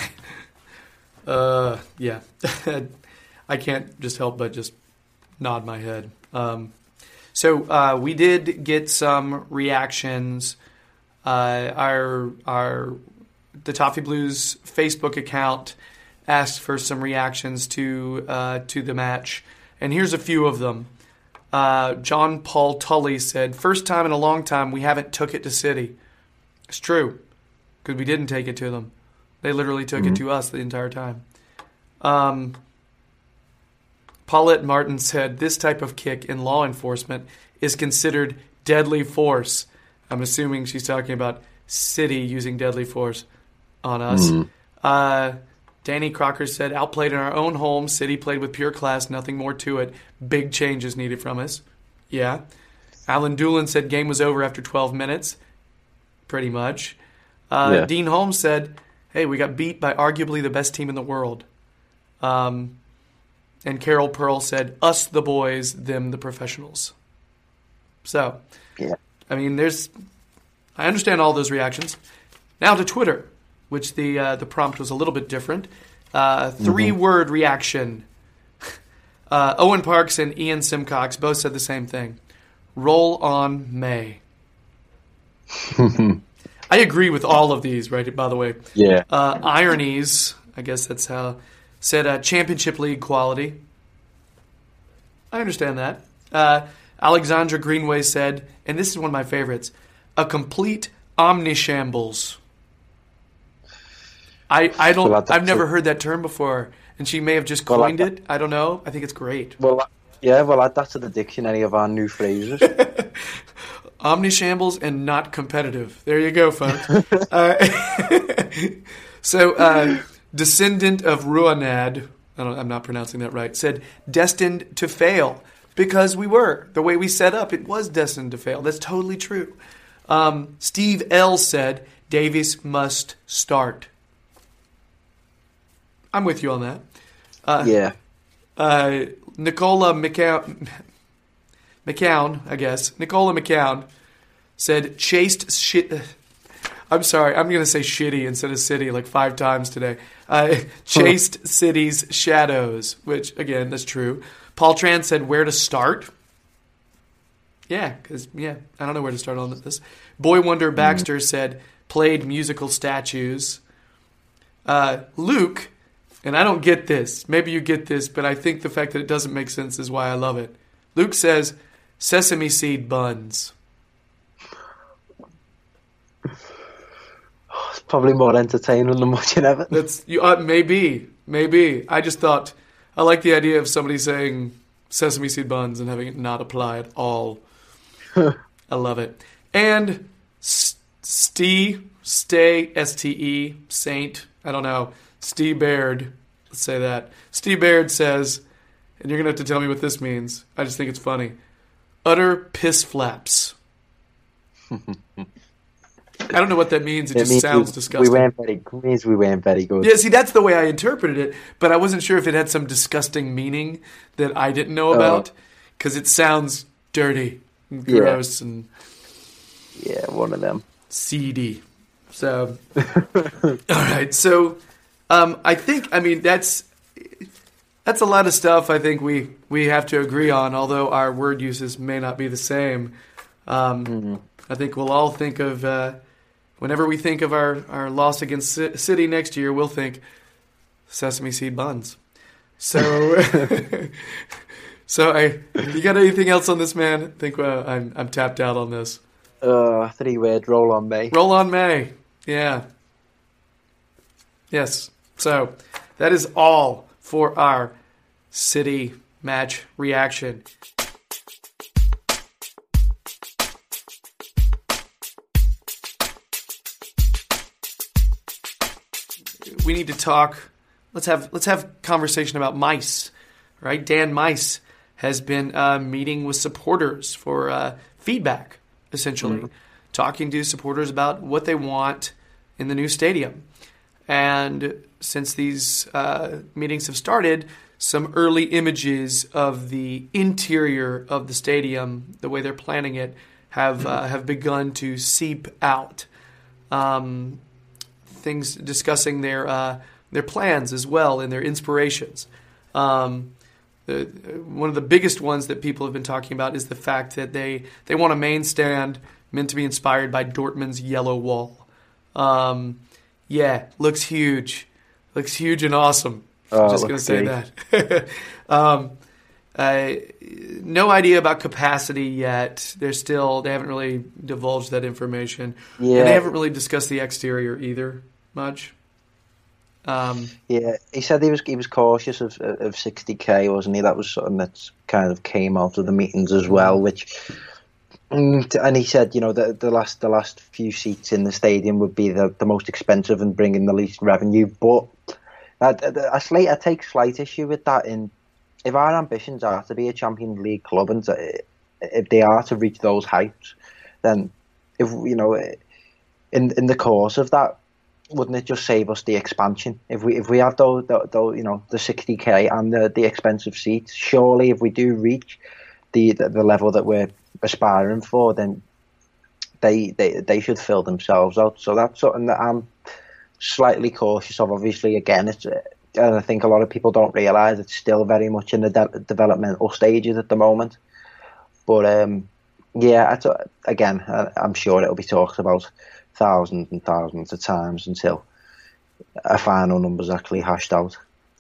[1.28, 2.22] uh, yeah.
[3.50, 4.74] I can't just help but just
[5.40, 6.12] nod my head.
[6.34, 6.74] Um,
[7.34, 10.58] so uh, we did get some reactions.
[11.24, 12.96] Uh, our our
[13.64, 15.76] the Toffee Blues Facebook account
[16.28, 19.44] asked for some reactions to uh, to the match,
[19.80, 20.88] and here's a few of them.
[21.54, 25.44] Uh, John Paul Tully said, first time in a long time we haven't took it
[25.44, 25.96] to City.
[26.68, 27.20] It's true,
[27.82, 28.92] because we didn't take it to them.
[29.42, 31.24] They literally took it to us the entire time.
[32.02, 32.58] Um,
[34.26, 37.28] Paulette Martin said, this type of kick in law enforcement
[37.62, 39.68] is considered deadly force.
[40.10, 43.24] I'm assuming she's talking about City using deadly force
[43.88, 44.32] on us.
[44.84, 45.34] Uh,
[45.84, 47.88] Danny Crocker said, outplayed in our own home.
[47.88, 49.94] City played with pure class, nothing more to it.
[50.26, 51.62] Big changes needed from us.
[52.10, 52.42] Yeah.
[53.08, 55.38] Alan Doolin said, game was over after 12 minutes.
[56.28, 56.98] Pretty much.
[57.50, 57.86] Uh, Yeah.
[57.86, 58.76] Dean Holmes said,
[59.14, 61.46] hey, we got beat by arguably the best team in the world.
[62.22, 62.78] Um,
[63.66, 66.94] and Carol Pearl said, us the boys, them the professionals.
[68.04, 68.42] So,
[68.78, 68.96] Yeah.
[69.30, 69.90] I mean, there's.
[70.78, 71.98] I understand all those reactions.
[72.62, 73.26] Now to Twitter,
[73.70, 75.68] which the uh, the prompt was a little bit different.
[76.14, 78.04] Uh, three word reaction.
[79.30, 82.18] Uh, Owen Parks and Ian Simcox both said the same thing.
[82.78, 84.20] Roll on May.
[85.78, 88.16] I agree with all of these, right?
[88.16, 89.04] By the way, Yeah.
[89.10, 90.34] uh, ironies.
[90.56, 91.38] I guess that's how
[91.82, 93.60] said uh, championship league quality.
[95.32, 96.02] I understand that.
[96.32, 96.68] Uh,
[97.02, 99.72] Alexandra Greenway said, and this is one of my favorites:
[100.16, 102.38] a complete omnishambles.
[104.50, 105.10] I I don't.
[105.12, 108.14] Well, I've never heard that term before, and she may have just Well, coined that-
[108.14, 108.26] it.
[108.30, 108.82] I don't know.
[108.86, 109.60] I think it's great.
[109.60, 109.88] Well,
[110.22, 110.42] yeah.
[110.42, 112.60] Well, add that to the dictionary of our new phrases.
[114.00, 116.02] Omnishambles and not competitive.
[116.06, 116.88] There you go, folks.
[117.32, 117.68] uh,
[119.22, 120.02] so, uh,
[120.34, 122.08] descendant of Ruanad,
[122.38, 125.44] I don't, I'm not pronouncing that right, said destined to fail
[125.76, 126.68] because we were.
[126.74, 128.62] The way we set up, it was destined to fail.
[128.62, 129.58] That's totally true.
[130.08, 133.88] Um, Steve L said Davies must start.
[136.14, 136.82] I'm with you on that.
[137.66, 137.92] yeah.
[138.58, 139.06] Uh,
[139.38, 140.68] Nicola McCown,
[141.86, 143.86] McCown, I guess, Nicola McCown
[144.58, 145.94] said chased shit.
[146.90, 149.98] I'm sorry, I'm going to say shitty instead of city like five times today.
[150.28, 154.24] Uh, chased cities shadows, which again, that's true.
[154.56, 156.10] Paul Tran said where to start.
[157.70, 159.82] Yeah, because yeah, I don't know where to start on this.
[160.20, 163.60] Boy Wonder Baxter said played musical statues.
[164.66, 165.70] Uh, Luke,
[166.28, 167.30] and I don't get this.
[167.30, 169.90] Maybe you get this, but I think the fact that it doesn't make sense is
[169.90, 170.54] why I love it.
[170.94, 171.54] Luke says
[172.00, 173.54] sesame seed buns.
[177.72, 179.74] It's probably more entertaining than watching Everton.
[179.74, 180.22] That's you.
[180.22, 181.88] Uh, maybe, maybe.
[181.88, 182.54] I just thought
[182.98, 184.52] I like the idea of somebody saying
[184.90, 187.40] sesame seed buns and having it not apply at all.
[188.16, 189.24] I love it.
[189.54, 190.10] And
[190.40, 194.28] Stee, stay, S T E, Saint.
[194.44, 194.92] I don't know.
[195.20, 196.14] Steve Baird.
[196.50, 197.12] Let's say that.
[197.32, 198.42] Steve Baird says,
[199.00, 200.46] and you're gonna have to tell me what this means.
[200.58, 201.34] I just think it's funny.
[202.06, 203.56] Utter piss flaps.
[204.72, 207.12] I don't know what that means.
[207.12, 208.12] It, It just means sounds we, disgusting.
[208.12, 208.62] We weren't very.
[208.84, 209.86] Means we weren't very good.
[209.86, 212.50] Yeah, see, that's the way I interpreted it, but I wasn't sure if it had
[212.50, 213.82] some disgusting meaning
[214.18, 214.94] that I didn't know oh.
[214.94, 215.32] about
[215.78, 218.00] because it sounds dirty, and Yeah.
[218.00, 218.68] gross, and
[219.80, 220.64] Yeah, one of them.
[220.90, 221.62] seedy.
[222.12, 224.12] So, all right.
[224.14, 224.58] So,
[225.10, 226.64] um, I think I mean that's
[227.84, 228.70] that's a lot of stuff.
[228.70, 232.28] I think we we have to agree on, although our word uses may not be
[232.28, 232.94] the same.
[233.48, 235.94] Um, I think we'll all think of uh,
[236.60, 240.02] whenever we think of our our loss against Ci- City next year, we'll think
[240.88, 241.96] sesame seed buns.
[242.58, 243.22] So,
[244.88, 247.04] so I you got anything else on this man?
[247.04, 249.00] I think uh, I'm I'm tapped out on this.
[249.42, 251.10] Uh, three word roll on me.
[251.14, 251.94] Roll on May.
[252.26, 252.66] Yeah.
[254.50, 254.90] Yes.
[255.18, 255.54] So
[255.98, 257.74] that is all for our
[258.30, 260.44] city match reaction.
[269.66, 270.52] We need to talk.
[270.94, 273.12] Let's have let's have conversation about Meis,
[273.60, 273.86] right?
[273.86, 274.62] Dan Meis
[274.98, 278.60] has been uh, meeting with supporters for uh, feedback,
[278.94, 279.50] essentially,
[279.94, 282.14] talking to supporters about what they want
[282.58, 283.44] in the new stadium.
[284.08, 287.46] And since these uh, meetings have started,
[287.78, 293.14] some early images of the interior of the stadium, the way they're planning it,
[293.50, 296.06] have uh, have begun to seep out.
[296.72, 297.40] Um,
[298.06, 299.80] things discussing their uh,
[300.12, 302.28] their plans as well and their inspirations.
[302.74, 303.34] Um,
[303.86, 304.04] the,
[304.46, 307.34] one of the biggest ones that people have been talking about is the fact that
[307.34, 309.00] they they want a main stand
[309.32, 311.68] meant to be inspired by Dortmund's yellow wall.
[312.16, 312.80] Um,
[313.28, 314.68] yeah, looks huge,
[315.18, 316.24] looks huge and awesome.
[316.52, 318.08] Oh, Just gonna say looks that.
[318.50, 318.92] um,
[319.56, 319.96] uh,
[320.62, 322.76] no idea about capacity yet.
[322.78, 325.56] They're still they haven't really divulged that information.
[325.80, 325.98] Yeah.
[326.00, 328.04] and they haven't really discussed the exterior either
[328.36, 328.74] much.
[329.86, 333.82] Um, Yeah, he said he was he was cautious of of 60k, wasn't he?
[333.82, 336.80] That was something that kind of came out of the meetings as well.
[336.80, 337.32] Which,
[338.12, 341.32] Mm, and he said, you know, the the last the last few seats in the
[341.32, 344.48] stadium would be the, the most expensive and bringing the least revenue.
[344.48, 344.88] But
[345.60, 345.76] I,
[346.14, 347.86] I, I take slight issue with that.
[347.86, 348.10] In
[348.64, 351.42] if our ambitions are to be a Champions League club and to,
[351.82, 353.56] if they are to reach those heights,
[354.04, 354.32] then
[354.80, 355.34] if you know,
[356.32, 357.58] in in the course of that
[358.10, 361.44] wouldn't it just save us the expansion if we if we have those, those you
[361.44, 365.38] know the 60k and the the expensive seats surely if we do reach
[365.92, 367.10] the the, the level that we're
[367.42, 368.62] aspiring for then
[369.62, 372.68] they, they they should fill themselves out so that's something that I'm
[373.40, 377.60] slightly cautious of obviously again it's and I think a lot of people don't realize
[377.60, 380.78] it's still very much in the de- developmental stages at the moment
[381.66, 382.30] but um
[382.76, 383.30] yeah t-
[383.66, 385.70] again I, I'm sure it'll be talked about
[386.14, 388.24] thousands and thousands of times until
[389.24, 390.98] a final number's actually hashed out.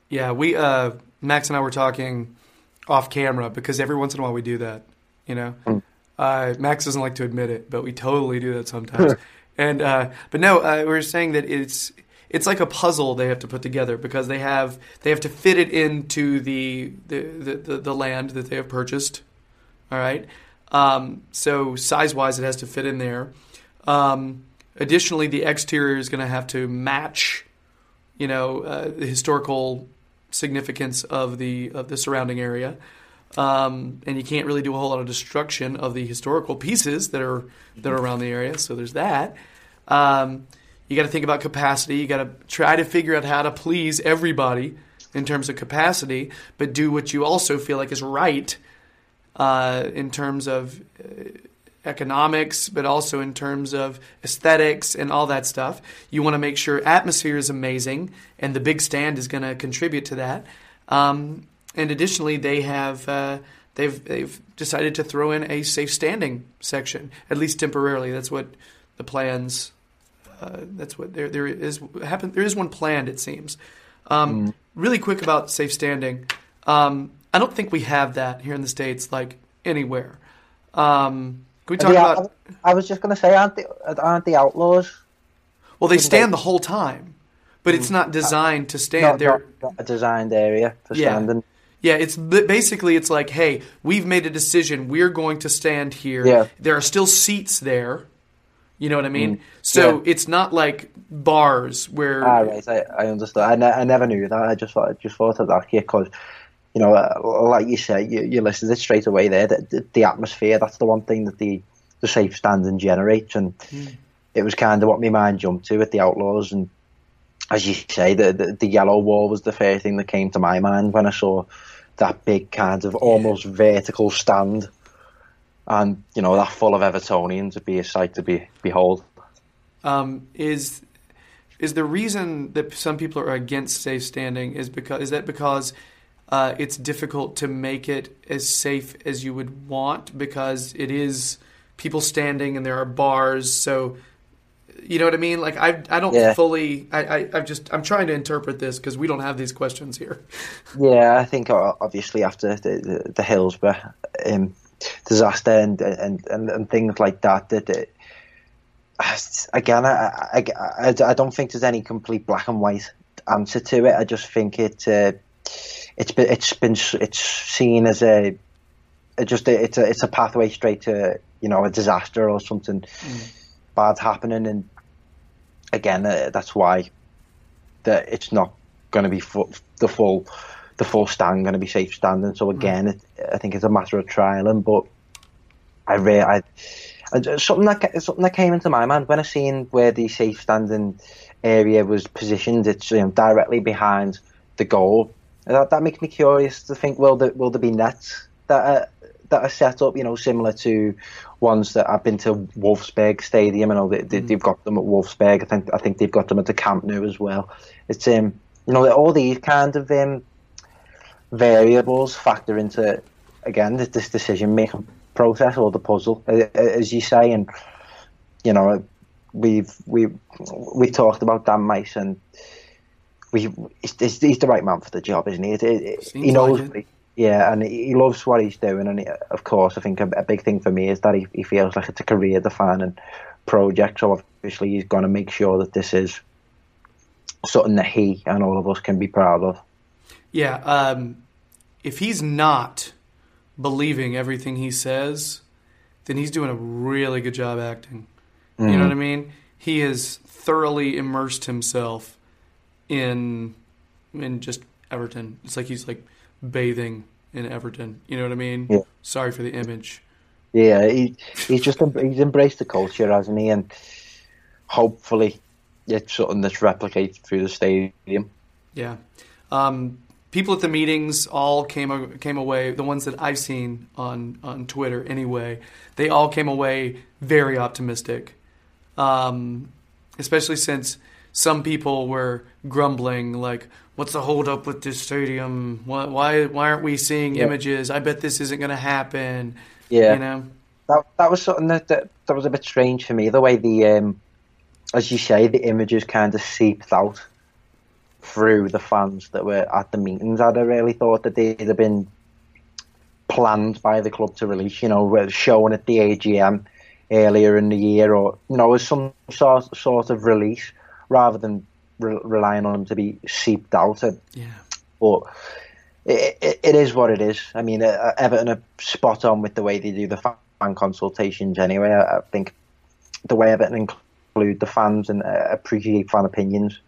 [0.10, 2.36] yeah, we uh, Max and I were talking
[2.88, 4.84] off camera because every once in a while we do that.
[5.26, 5.82] You know,
[6.18, 9.14] uh, Max doesn't like to admit it, but we totally do that sometimes.
[9.58, 11.92] and uh, but no, uh, we are saying that it's
[12.30, 15.30] it's like a puzzle they have to put together because they have they have to
[15.30, 19.22] fit it into the the the, the, the land that they have purchased.
[19.92, 20.26] All right,
[20.72, 23.32] um, so size wise, it has to fit in there.
[23.86, 24.44] Um,
[24.76, 27.46] additionally, the exterior is going to have to match,
[28.18, 29.88] you know, uh, the historical
[30.32, 32.76] significance of the of the surrounding area.
[33.36, 37.10] Um, and you can't really do a whole lot of destruction of the historical pieces
[37.10, 37.46] that are
[37.78, 38.58] that are around the area.
[38.58, 39.36] So there's that.
[39.88, 40.48] Um,
[40.88, 41.98] you got to think about capacity.
[41.98, 44.78] You got to try to figure out how to please everybody
[45.14, 48.58] in terms of capacity, but do what you also feel like is right
[49.36, 51.30] uh, in terms of uh,
[51.86, 55.82] economics, but also in terms of aesthetics and all that stuff.
[56.10, 59.56] You want to make sure atmosphere is amazing, and the big stand is going to
[59.56, 60.46] contribute to that.
[60.90, 63.38] Um, and additionally, they have uh,
[63.76, 68.12] they've they've decided to throw in a safe standing section, at least temporarily.
[68.12, 68.48] That's what
[68.98, 69.72] the plans.
[70.42, 72.32] Uh, that's what there there is happen.
[72.32, 73.58] There is one planned, it seems.
[74.08, 76.28] Um, Really quick about safe standing.
[76.68, 80.20] Um, I don't think we have that here in the states, like anywhere.
[80.76, 82.32] Um, can we talk Yeah, about?
[82.64, 83.66] I, was just going to say, aren't the,
[84.00, 84.96] aren't the Outlaws
[85.80, 87.16] Well, they stand they- the whole time,
[87.64, 89.04] but it's not designed to stand.
[89.04, 91.14] not, They're not, not a designed area for Yeah.
[91.14, 91.44] standing?
[91.82, 94.88] Yeah, it's basically it's like, hey, we've made a decision.
[94.88, 96.26] We're going to stand here.
[96.26, 96.48] Yeah.
[96.60, 98.08] There are still seats there.
[98.80, 99.42] You know what I mean?
[99.62, 100.12] So Yeah.
[100.12, 103.44] it's not like bars where Ah, right, I, I understood.
[103.44, 104.42] I, ne- I never knew that.
[104.42, 106.08] I just thought, I just thought of that here because,
[106.74, 109.48] you know, uh, like you say, you, you listed it straight away there.
[109.48, 111.62] The, the, the atmosphere, that's the one thing that the,
[112.02, 113.36] the safe standing generates.
[113.36, 113.54] And
[114.36, 116.52] it was kind of what my mind jumped to with the Outlaws.
[116.52, 116.70] And
[117.50, 120.40] as you say, the, the, the yellow wall was the first thing that came to
[120.40, 121.46] my mind when I saw
[121.98, 124.68] that big kind of almost vertical stand.
[125.66, 129.04] And, you know, that full of Evertonians would be a sight to be behold.
[129.84, 130.82] um, is
[131.60, 135.74] is the reason that some people are against safe standing is because is that because
[136.30, 141.38] uh, it's difficult to make it as safe as you would want because it is
[141.78, 143.98] people standing and there are bars so
[144.84, 146.34] you know what I mean like I I don't Yeah.
[146.34, 149.52] fully I, I I'm just I'm trying to interpret this because we don't have these
[149.52, 150.24] questions here
[150.80, 153.94] Yeah, I think uh, obviously after the the, the Hillsborough
[154.26, 154.56] um,
[155.08, 157.94] disaster and, and and and things like that, that it,
[159.54, 159.90] again, I,
[160.34, 160.46] I,
[160.80, 162.92] I, I don't think there's any complete black and white
[163.30, 163.96] answer to it.
[163.96, 165.14] I just think it uh,
[165.98, 168.38] it's been it's been it's seen as a
[169.18, 172.84] it just it's a it's a pathway straight to you know a disaster or something
[173.78, 174.70] bad happening, and
[175.72, 176.92] again, uh, that's why
[177.84, 178.54] that it's not
[178.92, 180.28] going to be fu- the full
[180.78, 182.36] the full stand going to be safe standing.
[182.36, 183.02] So again, it,
[183.34, 184.64] I think it's a matter of trialing.
[184.64, 184.84] But
[185.88, 186.42] I really, I,
[187.14, 190.42] and something that something that came into my mind when I seen where the safe
[190.42, 191.00] standing
[191.44, 192.68] area was positioned.
[192.68, 194.20] It's you know, directly behind
[194.58, 195.16] the goal.
[195.46, 198.66] And That, that makes me curious to think: will there will there be nets that
[198.66, 198.88] are,
[199.30, 200.96] that are set up, you know, similar to
[201.40, 203.72] ones that I've been to Wolfsburg Stadium.
[203.72, 205.44] I know they, they, they've got them at Wolfsburg.
[205.44, 207.50] I think I think they've got them at the Camp Nou as well.
[207.88, 210.24] It's um, you know, all these kind of um,
[211.32, 213.02] variables factor into
[213.44, 217.50] again this, this decision making process or the puzzle, as you say, and
[218.44, 218.84] you know,
[219.34, 220.08] we've we
[220.74, 222.20] we talked about Dan Meis and
[223.32, 225.52] we he's, he's the right man for the job, isn't he?
[225.52, 226.88] It, it, he knows, like.
[227.18, 228.88] Yeah, and he loves what he's doing.
[228.88, 231.26] And he, of course, I think a, a big thing for me is that he,
[231.34, 232.96] he feels like it's a career defining
[233.48, 234.00] project.
[234.00, 236.20] So obviously, he's going to make sure that this is
[237.48, 239.60] something that he and all of us can be proud of.
[240.32, 241.24] Yeah, um,
[241.84, 242.94] if he's not
[243.60, 245.42] believing everything he says,
[246.06, 248.06] then he's doing a really good job acting.
[248.60, 249.34] You know what I mean?
[249.58, 252.18] He has thoroughly immersed himself
[252.90, 253.56] in
[254.14, 255.40] in just Everton.
[255.44, 256.04] It's like he's like
[256.48, 258.02] bathing in Everton.
[258.08, 258.68] You know what I mean?
[258.70, 258.80] Yeah.
[259.02, 260.02] Sorry for the image.
[260.54, 261.16] Yeah, he
[261.48, 263.50] he's just he's embraced the culture, hasn't he?
[263.50, 263.72] And
[264.68, 265.40] hopefully,
[265.88, 268.30] it's something that's replicated through the stadium.
[268.74, 268.98] Yeah.
[269.52, 270.00] Um,
[270.32, 272.72] people at the meetings all came came away.
[272.72, 275.60] The ones that I've seen on on Twitter, anyway,
[275.96, 278.34] they all came away very optimistic.
[278.98, 279.70] Um,
[280.18, 280.98] especially since
[281.32, 285.82] some people were grumbling, like, "What's the holdup with this stadium?
[285.86, 287.46] Why why, why aren't we seeing Yeah.
[287.46, 287.90] images?
[287.90, 289.56] I bet this isn't going to happen."
[289.90, 290.44] Yeah, You know.
[290.90, 293.30] that that was something that, that that was a bit strange for me.
[293.30, 294.20] The way the, um,
[294.94, 297.24] as you say, the images kind of seeped out
[298.22, 300.42] through the fans that were at the meetings.
[300.42, 302.08] I'd have really thought that they'd have been
[303.30, 304.82] planned by the club to release.
[304.82, 306.66] You know, shown at the AGM
[307.12, 310.72] earlier in the year, or you know, as some sort sort of release
[311.10, 311.66] rather than
[312.00, 314.04] re- relying on them to be seeped out.
[314.04, 314.46] And, Yeah.
[315.00, 315.24] but
[316.06, 317.42] it, it, it is what it is.
[317.54, 321.60] I mean, uh, Everton are spot on with the way they do the fan consultations.
[321.60, 322.54] Anyway, I, I think
[323.28, 323.88] the way Everton
[324.36, 326.80] include the fans and uh, appreciate fan opinions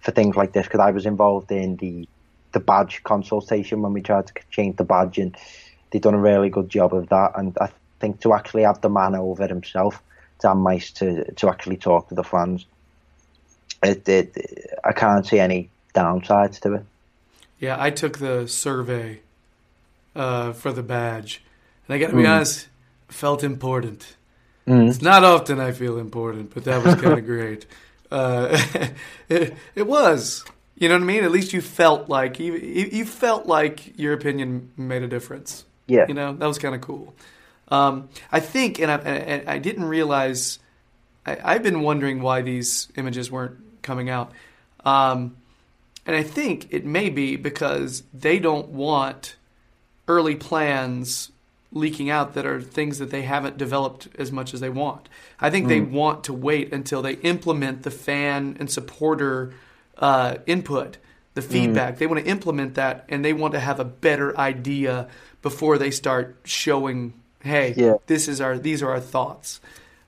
[0.00, 2.08] for things like this because I was involved in the
[2.52, 5.36] the badge consultation when we tried to change the badge and
[5.90, 7.32] they've done a really good job of that.
[7.36, 7.68] And I
[8.00, 10.02] think to actually have the man over himself,
[10.40, 12.66] Dan Meis, to to actually talk to the fans,
[13.86, 16.84] it, it I can't see any downsides to it.
[17.58, 19.20] Yeah, I took the survey
[20.14, 21.42] uh, for the badge,
[21.86, 22.68] and I got to be honest,
[23.08, 24.16] felt important.
[24.66, 27.66] It's not often I feel important, but that was kind of great.
[28.10, 28.60] Uh,
[29.28, 30.44] it, it was,
[30.76, 31.24] you know what I mean.
[31.24, 35.64] At least you felt like you, you you felt like your opinion made a difference.
[35.86, 36.06] Yeah.
[36.08, 37.14] you know that was kind of cool.
[37.68, 40.58] Um, I think, and I, and I didn't realize.
[41.24, 44.32] I, I've been wondering why these images weren't coming out.
[44.84, 45.36] Um,
[46.04, 49.36] and I think it may be because they don't want
[50.06, 51.30] early plans
[51.72, 55.08] leaking out that are things that they haven't developed as much as they want.
[55.40, 59.52] I think they want to wait until they implement the fan and supporter
[59.98, 60.98] uh, input,
[61.34, 61.98] the feedback.
[61.98, 65.08] They want to implement that and they want to have a better idea
[65.42, 67.96] before they start showing, hey, Yeah.
[68.06, 69.60] this is our these are our thoughts.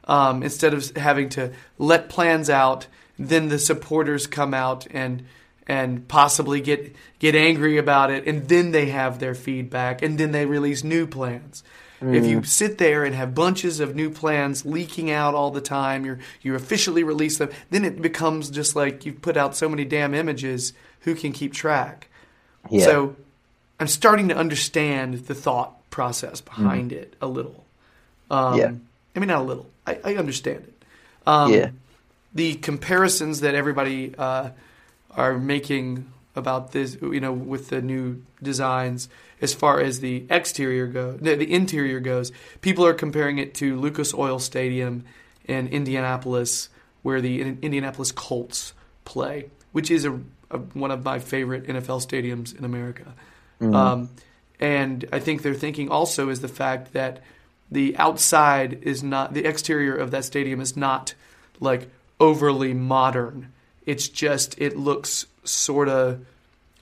[0.04, 2.86] Um, instead of having to let plans out,
[3.18, 5.24] then the supporters come out and
[5.66, 10.32] and possibly get get angry about it, and then they have their feedback, and then
[10.32, 11.62] they release new plans.
[12.00, 16.04] If you sit there and have bunches of new plans leaking out all the time,
[16.06, 19.84] you you officially release them, then it becomes just like you've put out so many
[19.84, 20.74] damn images.
[21.00, 22.06] Who can keep track?
[22.70, 22.84] Yeah.
[22.84, 23.16] So
[23.80, 27.64] I'm starting to understand the thought process behind it a little.
[28.30, 28.72] Um, Yeah.
[29.16, 29.68] I mean, not a little.
[29.84, 30.74] I, I understand it.
[31.26, 31.70] Um, yeah.
[32.34, 34.50] The comparisons that everybody uh,
[35.10, 39.08] are making about this, you know, with the new designs,
[39.40, 44.14] as far as the exterior goes, the, interior goes, people are comparing it to Lucas
[44.14, 45.04] Oil Stadium
[45.44, 46.68] in Indianapolis,
[47.02, 48.72] where the In- Indianapolis Colts
[49.04, 50.12] play, which is a,
[50.50, 53.14] a one of my favorite NFL stadiums in America.
[53.60, 54.10] Um,
[54.60, 57.22] and I think they're thinking also is the fact that
[57.70, 61.14] the outside is not the exterior of that stadium is not
[61.60, 61.90] like
[62.20, 63.52] overly modern.
[63.86, 66.24] It's just it looks sort of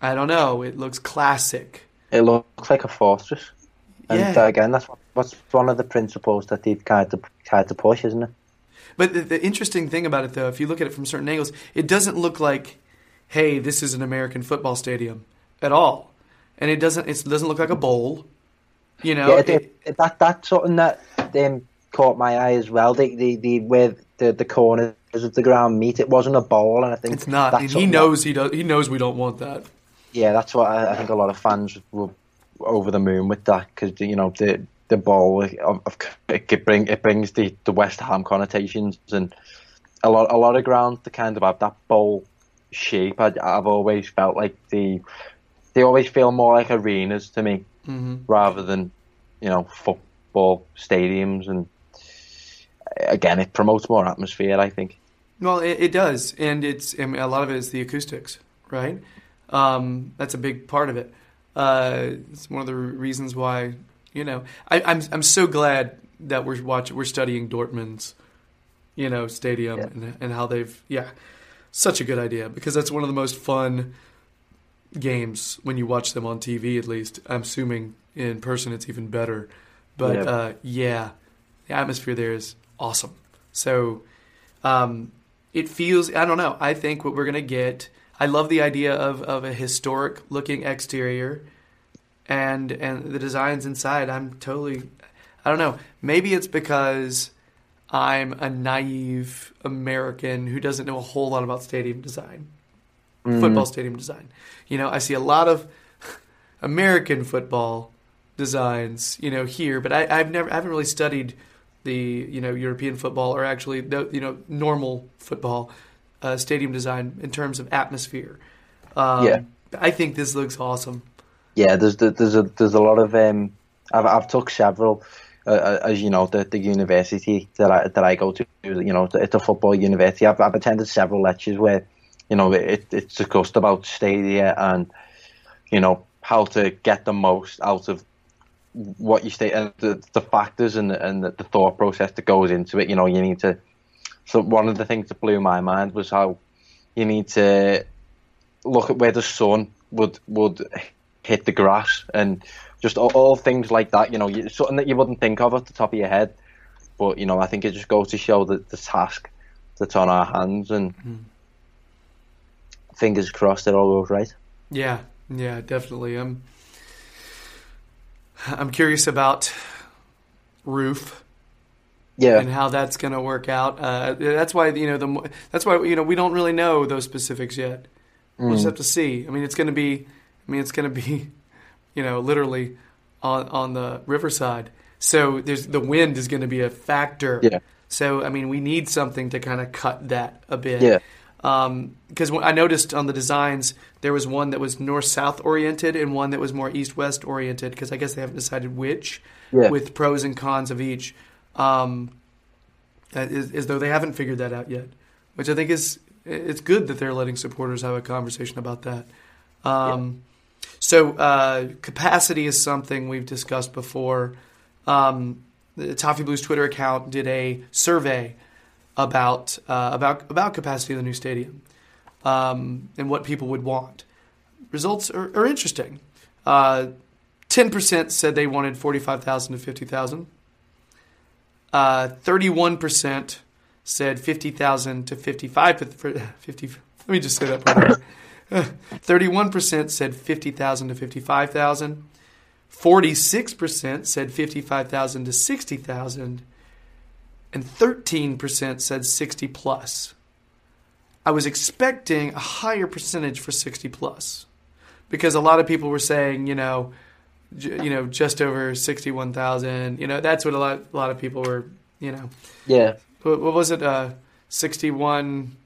[0.02, 0.62] I don't know.
[0.62, 1.84] It looks classic.
[2.10, 3.50] It looks like a fortress.
[4.08, 4.42] And Yeah.
[4.44, 8.04] uh, again, that's what's one of the principles that they've tried to tried to push,
[8.04, 8.30] isn't it?
[8.96, 11.28] But the, the interesting thing about it, though, if you look at it from certain
[11.28, 12.78] angles, it doesn't look like,
[13.28, 15.24] hey, this is an American football stadium
[15.60, 16.12] at all,
[16.58, 17.08] and it doesn't.
[17.08, 18.26] It doesn't look like a bowl.
[19.02, 21.00] You know, yeah, it- it, it, that that's something that
[21.34, 22.94] um, caught my eye as well.
[22.94, 26.84] The the, the where the, the corners of the ground meet, it wasn't a bowl,
[26.84, 27.62] and I think it's not.
[27.62, 28.50] He knows he does.
[28.52, 29.64] He knows we don't want that.
[29.64, 29.70] That,
[30.12, 32.10] yeah, that's what I, I think a lot of fans were
[32.60, 35.96] over the moon with that because you know the the ball of, of
[36.28, 39.34] it bring it brings the, the West Ham connotations and
[40.02, 42.24] a lot a lot of ground to kind of have that bowl
[42.70, 43.20] shape.
[43.20, 45.00] I, I've always felt like the
[45.74, 48.16] they always feel more like arenas to me mm-hmm.
[48.26, 48.90] rather than
[49.40, 51.68] you know football stadiums and
[52.96, 54.58] again it promotes more atmosphere.
[54.58, 54.98] I think.
[55.40, 58.38] Well, it, it does, and it's I mean, a lot of it is the acoustics,
[58.70, 58.98] right?
[59.50, 61.12] Um, that's a big part of it.
[61.54, 63.74] Uh, it's one of the reasons why
[64.12, 68.14] you know I, I'm I'm so glad that we're watching we're studying Dortmund's
[68.94, 69.84] you know stadium Yeah.
[69.86, 71.08] and, and how they've yeah
[71.72, 73.92] such a good idea because that's one of the most fun
[74.98, 77.20] games when you watch them on TV at least.
[77.26, 79.48] I'm assuming in person it's even better,
[79.96, 80.22] but Yeah.
[80.24, 81.10] uh, yeah,
[81.68, 83.14] the atmosphere there is awesome.
[83.52, 84.02] So
[84.64, 85.12] um,
[85.52, 86.56] it feels I don't know.
[86.60, 87.88] I think what we're gonna get.
[88.18, 91.44] I love the idea of, of a historic looking exterior,
[92.26, 94.08] and and the designs inside.
[94.08, 94.88] I'm totally.
[95.44, 95.78] I don't know.
[96.02, 97.30] Maybe it's because
[97.90, 102.48] I'm a naive American who doesn't know a whole lot about stadium design,
[103.22, 104.28] football stadium design.
[104.66, 105.66] You know, I see a lot of
[106.62, 107.92] American football
[108.36, 111.34] designs, you know, here, but I, I've never, I haven't really studied
[111.86, 115.70] the, you know, European football or actually, the, you know, normal football
[116.22, 118.34] uh, stadium design in terms of atmosphere.
[118.96, 119.40] Um, Yeah.
[119.88, 121.00] I think this looks awesome.
[121.54, 123.50] Yeah, there's there's a there's a lot of um,
[123.92, 125.02] I've I've took several,
[125.46, 129.08] uh, as you know, the the university that I that I go to, you know,
[129.14, 130.26] it's a football university.
[130.26, 131.80] I've I've attended several lectures where,
[132.30, 134.86] you know, it it's discussed about stadia and,
[135.72, 138.04] you know, how to get the most out of
[138.76, 142.24] what you stay and uh, the, the factors and and the, the thought process that
[142.24, 142.90] goes into it.
[142.90, 143.58] You know, you need to.
[144.26, 146.38] So one of the things that blew my mind was how
[146.94, 147.84] you need to
[148.64, 150.68] look at where the sun would would
[151.22, 152.44] hit the grass and
[152.82, 154.12] just all, all things like that.
[154.12, 156.34] You know, you, something that you wouldn't think of at the top of your head,
[156.98, 159.30] but you know, I think it just goes to show that the task
[159.78, 161.14] that's on our hands and hmm.
[162.94, 164.34] fingers crossed it all goes right.
[164.70, 164.98] Yeah,
[165.30, 166.16] yeah, definitely.
[166.16, 166.42] I'm
[168.46, 169.52] I'm curious about
[170.64, 171.24] roof
[172.16, 173.78] Yeah, and how that's going to work out.
[173.80, 177.04] Uh, that's why you know the that's why you know we don't really know those
[177.04, 177.86] specifics yet.
[178.38, 179.26] We'll just have to see.
[179.26, 180.06] I mean, it's going to be.
[180.46, 181.30] I mean, it's going to be,
[181.94, 182.76] you know, literally
[183.22, 184.70] on on the riverside.
[184.98, 187.40] So there's the wind is going to be a factor.
[187.42, 187.60] Yeah.
[187.88, 190.82] So I mean, we need something to kind of cut that a bit.
[190.82, 190.98] Yeah.
[192.08, 196.12] Because I noticed on the designs there was one that was north south oriented and
[196.14, 197.70] one that was more east west oriented.
[197.72, 199.22] Because I guess they haven't decided which,
[199.52, 199.70] Yeah.
[199.70, 201.14] with pros and cons of each.
[201.54, 202.10] Um,
[203.14, 204.88] as, as though they haven't figured that out yet,
[205.36, 209.06] which I think is it's good that they're letting supporters have a conversation about that.
[209.64, 210.22] Um,
[210.80, 214.34] So uh, capacity is something we've discussed before.
[214.86, 215.44] Um,
[215.76, 218.34] the Toffee Blues Twitter account did a survey
[218.96, 221.62] about uh, about about capacity of the new stadium
[222.24, 224.04] um, and what people would want.
[224.72, 226.00] Results are, are interesting.
[226.44, 226.88] Uh,
[227.48, 230.26] Ten percent said they wanted forty-five thousand to fifty thousand.
[231.72, 233.40] Uh, Thirty-one percent
[233.84, 235.78] said fifty thousand to fifty-five.
[236.38, 236.68] Fifty.
[236.68, 238.02] Let me just say that part.
[239.00, 242.04] Thirty-one percent said fifty thousand to fifty-five thousand.
[242.68, 246.42] Forty-six percent said fifty-five thousand to sixty thousand,
[247.52, 250.14] and thirteen percent said sixty plus.
[251.24, 254.46] I was expecting a higher percentage for sixty plus,
[255.10, 256.92] because a lot of people were saying, you know,
[257.56, 260.00] j- you know, just over sixty-one thousand.
[260.00, 261.64] You know, that's what a lot, a lot of people were,
[261.98, 262.30] you know,
[262.66, 263.82] yeah, what, what was it?
[263.82, 264.10] Uh,
[264.48, 265.56] sixty-one.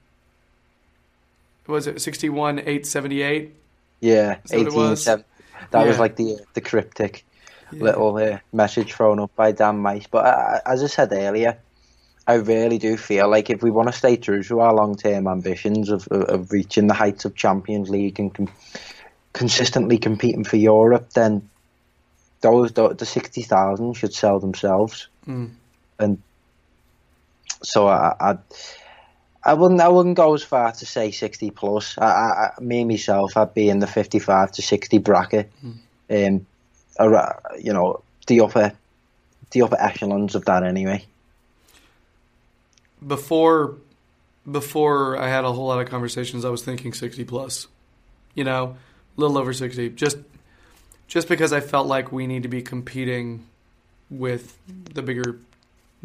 [1.67, 3.53] Was it sixty-one eight seventy-eight?
[4.01, 4.39] yeah.
[4.43, 5.03] Is that what Eighteen was?
[5.03, 5.25] seven.
[5.69, 7.23] That was like the the cryptic
[7.71, 10.07] little uh, message thrown up by Dan Meis.
[10.09, 11.57] But uh, as I said earlier,
[12.31, 15.27] I really do feel like if we want to stay true to our long term
[15.27, 18.49] ambitions of, of of reaching the heights of Champions League and com-
[19.33, 21.49] consistently competing for Europe, then
[22.41, 25.07] those the, the sixty thousand should sell themselves.
[25.27, 25.51] Mm.
[25.99, 26.17] And
[27.63, 28.37] so I, I
[29.43, 31.97] I wouldn't I wouldn't go as far to say sixty plus.
[31.97, 35.51] I, I, I- me myself, I'd be in the fifty five to sixty bracket.
[36.09, 36.45] Um,
[36.99, 38.71] ar- you know the upper
[39.51, 41.05] the upper echelons of that anyway.
[43.05, 43.77] Before
[44.49, 47.67] before I had a whole lot of conversations, I was thinking sixty plus.
[48.33, 48.77] You know,
[49.17, 49.89] a little over sixty.
[49.89, 50.17] Just
[51.07, 53.45] just because I felt like we need to be competing
[54.09, 55.39] with the bigger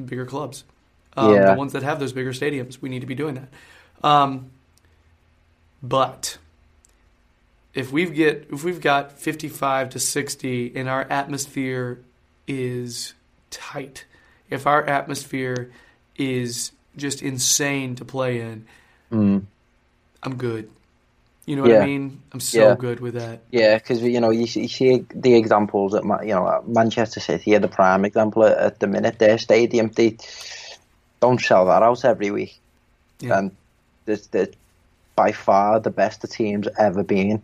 [0.02, 0.64] bigger clubs.
[1.16, 1.52] Um, Yeah.
[1.52, 2.80] The ones that have those bigger stadiums.
[2.80, 3.48] We need to be doing that.
[4.02, 4.50] Um,
[5.82, 6.38] but
[7.74, 12.00] if we've get if we've got fifty five to sixty and our atmosphere
[12.48, 13.14] is
[13.50, 14.04] tight,
[14.50, 15.70] if our atmosphere
[16.16, 18.66] is just insane to play in,
[19.10, 20.70] I'm good.
[21.46, 21.82] You know what Yeah.
[21.82, 22.20] I mean?
[22.32, 22.74] I'm so Yeah.
[22.76, 23.38] good with that.
[23.52, 27.54] Yeah, because you know you see, you see the examples at you know Manchester City
[27.54, 29.18] are the prime example at, at the minute.
[29.20, 30.16] Their stadium they
[31.20, 32.58] don't sell that out every week,
[33.20, 33.38] Yeah.
[33.38, 33.50] and
[34.06, 34.28] it's
[35.14, 37.40] by far the best the team's ever been.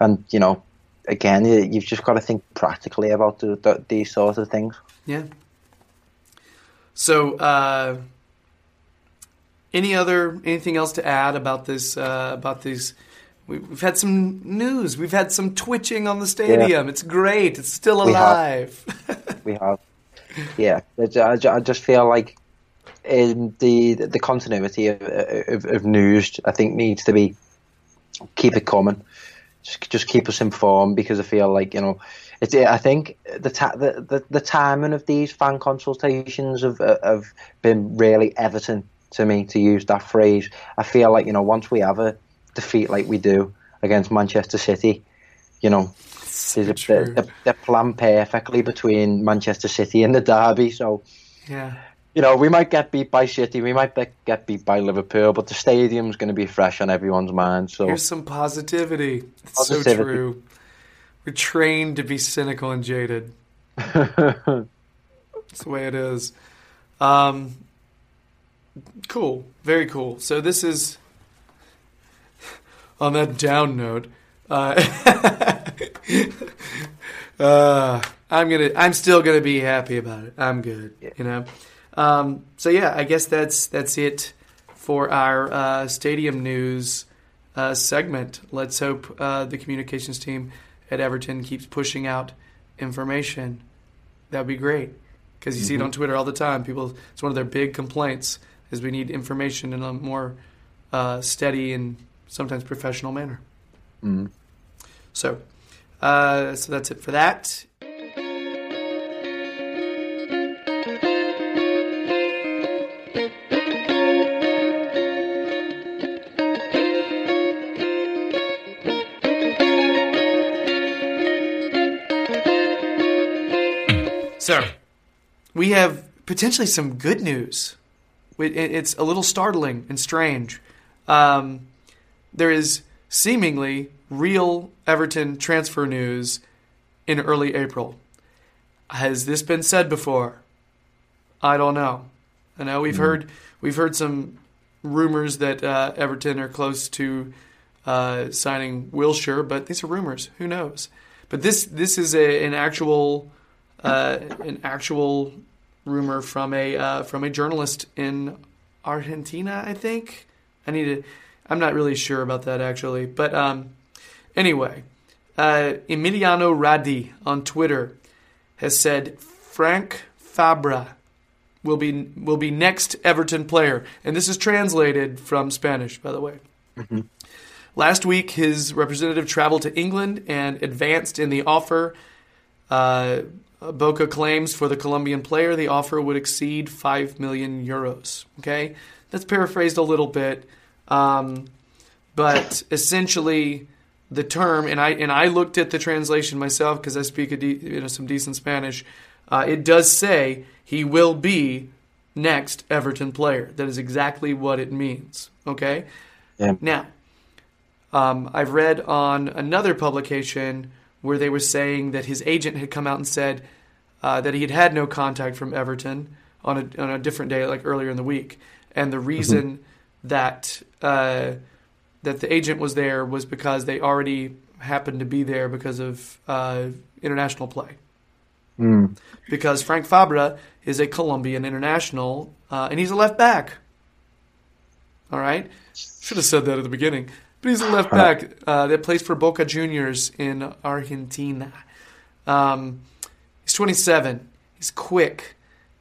[0.00, 0.62] And you know,
[1.06, 4.74] again, you, you've just got to think practically about the, the, these sorts of things.
[5.06, 5.22] Yeah.
[6.94, 7.96] So, uh,
[9.74, 11.96] any other anything else to add about this?
[11.96, 12.94] Uh, about these?
[13.46, 14.96] we- We've had some news.
[14.96, 16.88] We've had some twitching on the stadium.
[16.88, 17.58] It's great.
[17.58, 18.30] It's still We have.
[18.86, 19.40] alive.
[19.44, 19.78] we have.
[20.56, 22.36] Yeah, I, I just feel like
[23.04, 27.34] in the the continuity of, of, of news, I think needs to be
[28.36, 29.02] keep it coming.
[29.62, 32.00] Just, just keep us informed because I feel like you know,
[32.40, 32.54] it's.
[32.54, 37.24] I think the ta- the, the the timing of these fan consultations have have
[37.60, 40.48] been really Everton to me to use that phrase.
[40.76, 42.16] I feel like you know once we have a
[42.54, 45.02] defeat like we do against Manchester City,
[45.60, 50.70] you know so a, they're, they're planned perfectly between Manchester City and the derby.
[50.70, 51.02] So
[51.48, 51.76] yeah.
[52.14, 55.32] you know we might get beat by City, we might be, get beat by Liverpool,
[55.32, 57.70] but the stadium's going to be fresh on everyone's mind.
[57.70, 59.24] So Here's some positivity.
[59.44, 60.42] It's so true.
[61.24, 63.32] We're trained to be cynical and jaded.
[65.52, 66.32] It's the way it is.
[66.98, 67.54] Um,
[69.08, 69.46] cool.
[69.64, 70.18] Very cool.
[70.18, 70.98] So this is
[73.00, 74.08] on that down note.
[74.50, 74.74] Uh,
[77.38, 78.70] uh, I'm gonna.
[78.76, 80.34] I'm still gonna be happy about it.
[80.36, 80.94] I'm good.
[81.16, 81.44] You know.
[81.94, 84.32] Um, so yeah, I guess that's that's it
[84.74, 87.04] for our uh, stadium news
[87.56, 88.40] uh, segment.
[88.50, 90.52] Let's hope uh, the communications team
[90.90, 92.32] at Everton keeps pushing out
[92.78, 93.60] information.
[94.30, 94.90] That would be great
[95.38, 96.64] because you see it on Twitter all the time.
[96.64, 98.38] People, it's one of their big complaints
[98.72, 100.34] is we need information in a more
[100.92, 101.96] uh, steady and
[102.26, 103.40] sometimes professional manner.
[105.12, 105.40] So,
[106.00, 107.64] uh, so that's it for that.
[124.38, 124.64] So,
[125.54, 127.76] we have potentially some good news.
[128.42, 130.60] It- It's a little startling and strange.
[131.08, 131.66] Um,
[132.32, 136.40] there is seemingly real Everton transfer news
[137.06, 137.96] in early April.
[138.90, 140.40] Has this been said before?
[141.42, 142.06] I don't know.
[142.58, 143.28] I know we've heard
[143.60, 144.38] we've heard some
[144.82, 147.32] rumors that uh, Everton are close to
[147.86, 150.30] uh, signing Wilshere, but these are rumors.
[150.38, 150.88] Who knows?
[151.28, 153.30] But this this is a, an actual
[153.82, 155.32] uh, an actual
[155.84, 158.36] rumor from a uh, from a journalist in
[158.84, 159.62] Argentina.
[159.66, 160.26] I think
[160.66, 161.02] I need to.
[161.48, 163.70] I'm not really sure about that actually, but um,
[164.36, 164.84] anyway,
[165.36, 167.96] uh, Emiliano Radi on Twitter
[168.56, 170.94] has said Frank Fabra
[171.62, 176.20] will be will be next Everton player, and this is translated from Spanish, by the
[176.20, 176.38] way.
[177.74, 181.94] Last week, his representative traveled to England and advanced in the offer.
[182.70, 183.22] Uh,
[183.70, 188.24] Boca claims for the Colombian player the offer would exceed five million euros.
[188.40, 188.74] Okay,
[189.10, 190.48] that's paraphrased a little bit,
[190.88, 191.46] um,
[192.16, 193.68] but essentially
[194.10, 197.36] the term and I and I looked at the translation myself because I speak a
[197.36, 198.84] de- you know some decent Spanish.
[199.28, 201.70] Uh, it does say he will be
[202.14, 203.52] next Everton player.
[203.56, 205.30] That is exactly what it means.
[205.46, 205.84] Okay.
[206.38, 206.54] Yeah.
[206.60, 206.86] Now,
[207.92, 212.86] um, I've read on another publication where they were saying that his agent had come
[212.86, 213.42] out and said
[214.02, 217.46] uh, that he had had no contact from Everton on a on a different day,
[217.46, 218.38] like earlier in the week,
[218.74, 219.60] and the reason
[220.04, 221.32] that uh,
[222.02, 226.18] that the agent was there was because they already happened to be there because of
[226.26, 226.68] uh,
[227.02, 227.76] international play.
[229.30, 233.54] Because Frank Fabra is a Colombian international, uh, and he's a left back.
[235.10, 237.10] All right, should have said that at the beginning.
[237.42, 241.52] But he's a left back uh, that plays for Boca Juniors in Argentina.
[242.24, 242.82] Um,
[243.42, 244.28] he's 27.
[244.54, 245.34] He's quick.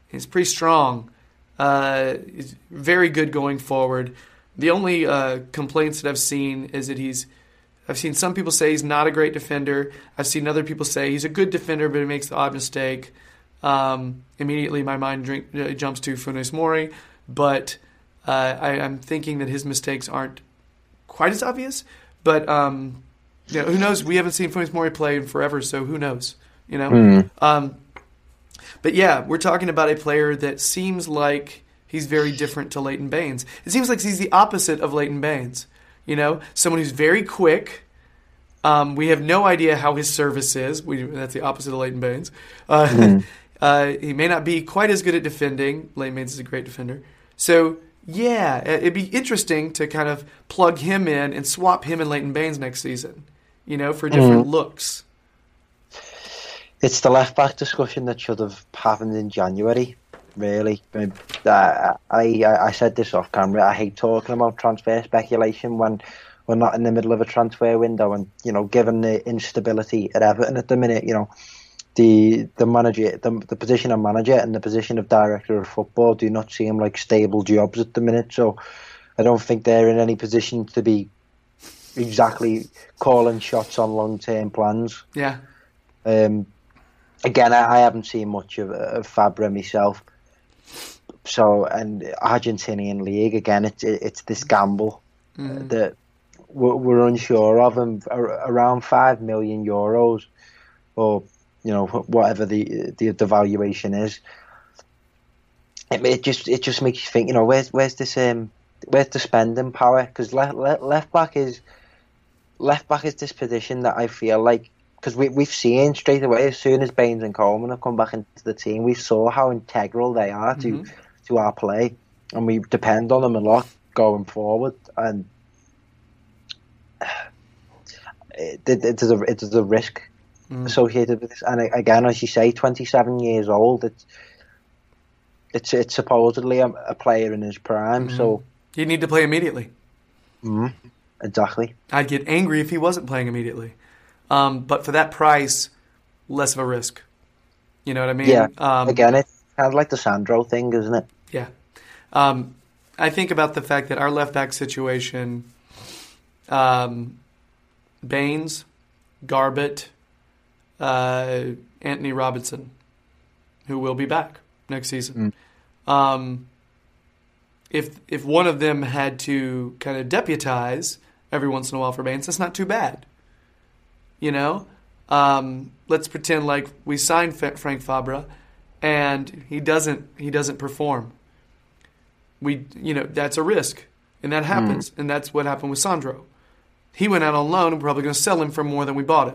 [0.07, 1.11] He's pretty strong.
[1.59, 4.15] Uh, he's very good going forward.
[4.57, 7.27] The only uh, complaints that I've seen is that he's.
[7.87, 9.91] I've seen some people say he's not a great defender.
[10.17, 13.13] I've seen other people say he's a good defender, but he makes the odd mistake.
[13.61, 16.91] Um, immediately, my mind drink, uh, jumps to Funes Mori,
[17.29, 17.77] but
[18.27, 20.41] uh, I, I'm thinking that his mistakes aren't
[21.11, 21.83] quite as obvious.
[22.23, 23.03] But um,
[23.47, 24.01] you know, who knows?
[24.03, 26.35] We haven't seen Funes Mori play in forever, so who knows?
[26.69, 26.89] You know.
[27.39, 27.75] Um,
[28.81, 33.09] But yeah, we're talking about a player that seems like he's very different to Leighton
[33.09, 33.45] Baines.
[33.65, 35.67] It seems like he's the opposite of Leighton Baines.
[36.05, 37.83] You know, someone who's very quick.
[38.63, 40.81] Um, we have no idea how his service is.
[40.83, 42.31] We, that's the opposite of Leighton Baines.
[42.69, 43.19] Uh,
[43.61, 45.89] uh, he may not be quite as good at defending.
[45.95, 47.03] Leighton Baines is a great defender.
[47.35, 52.09] So yeah, it'd be interesting to kind of plug him in and swap him and
[52.09, 53.25] Leighton Baines next season.
[53.65, 55.03] You know, for different looks.
[56.81, 59.95] It's the left back discussion that should have happened in January.
[60.35, 61.13] Really, I, mean,
[61.45, 63.69] uh, I I said this off camera.
[63.69, 66.01] I hate talking about transfer speculation when
[66.47, 70.09] we're not in the middle of a transfer window, and you know, given the instability
[70.15, 71.29] at Everton at the minute, you know,
[71.95, 76.15] the the manager, the, the position of manager and the position of director of football
[76.15, 78.31] do not seem like stable jobs at the minute.
[78.31, 78.57] So,
[79.17, 81.09] I don't think they're in any position to be
[81.95, 82.67] exactly
[82.99, 85.03] calling shots on long term plans.
[85.13, 85.37] Yeah.
[86.05, 86.47] Um,
[87.23, 90.03] again, I, I haven't seen much of, of Fabra myself.
[91.25, 95.03] So, and Argentinian league again, it's it's this gamble
[95.37, 95.95] uh, that
[96.47, 100.25] we're, we're unsure of, and around five million euros,
[100.95, 101.23] or
[101.63, 104.19] you know whatever the the, the valuation is.
[105.91, 108.51] It, it just it just makes you think, you know, where's where's this um
[108.87, 110.05] where's the spending power?
[110.05, 111.61] Because left, left left back is
[112.57, 116.47] left back is this position that I feel like because we we've seen straight away
[116.47, 119.51] as soon as Baines and Coleman have come back into the team, we saw how
[119.51, 120.85] integral they are to
[121.27, 121.95] to our play,
[122.33, 124.75] and we depend on them a lot going forward.
[124.95, 125.25] And
[128.31, 130.01] it, it, it is a it is a risk
[130.51, 131.41] associated with this.
[131.41, 133.83] And again, as you say, twenty seven years old.
[133.83, 134.05] It's
[135.53, 138.09] it's it's supposedly a, a player in his prime.
[138.09, 138.43] So
[138.75, 139.69] He'd need to play immediately.
[141.21, 141.75] exactly.
[141.91, 143.73] I'd get angry if he wasn't playing immediately.
[144.29, 145.69] Um, but for that price,
[146.29, 147.01] less of a risk.
[147.83, 148.29] You know what I mean?
[148.29, 148.47] Yeah.
[148.57, 151.05] Um, again, it's kind of like the Sandro thing, isn't it?
[151.31, 151.47] Yeah.
[152.13, 152.55] Um,
[152.97, 155.43] I think about the fact that our left back situation,
[156.47, 157.17] um,
[158.07, 158.63] Baines,
[159.25, 159.87] Garbutt,
[160.81, 161.43] uh,
[161.81, 162.71] Anthony Robinson,
[163.67, 165.33] who will be back next season.
[165.87, 166.47] Um,
[167.69, 170.97] if if one of them had to kind of deputize
[171.31, 173.05] every once in a while for Baines, that's not too bad.
[174.19, 174.67] You know,
[175.09, 178.25] um, let's pretend like we signed Fa- Frank Fabra,
[178.81, 181.13] and he doesn't he doesn't perform.
[182.41, 183.85] We you know that's a risk,
[184.23, 186.25] and that happens, and that's what happened with Sandro.
[186.93, 188.95] He went out on loan, and we're probably going to sell him for more than
[188.95, 189.29] we bought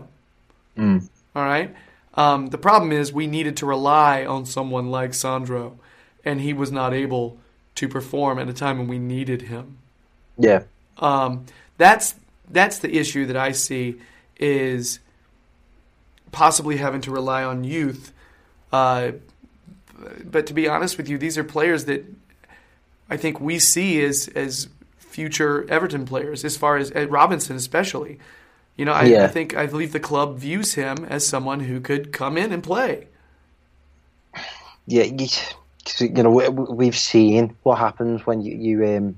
[0.75, 1.07] him.
[1.37, 1.75] All right.
[2.15, 5.77] Um, the problem is we needed to rely on someone like Sandro,
[6.25, 7.37] and he was not able
[7.75, 9.77] to perform at a time when we needed him.
[10.35, 10.63] Yeah.
[10.97, 11.45] Um,
[11.77, 12.15] that's
[12.49, 13.97] that's the issue that I see
[14.37, 14.97] is
[16.31, 18.11] possibly having to rely on youth.
[18.73, 19.11] Uh,
[20.23, 22.03] but to be honest with you, these are players that
[23.11, 28.17] I think we see as as future Everton players, as far as Robinson especially.
[28.77, 32.13] You know, I, I think I believe the club views him as someone who could
[32.13, 33.07] come in and play.
[34.85, 35.27] yeah, you,
[36.23, 39.17] know, we, we've seen what happens when you you um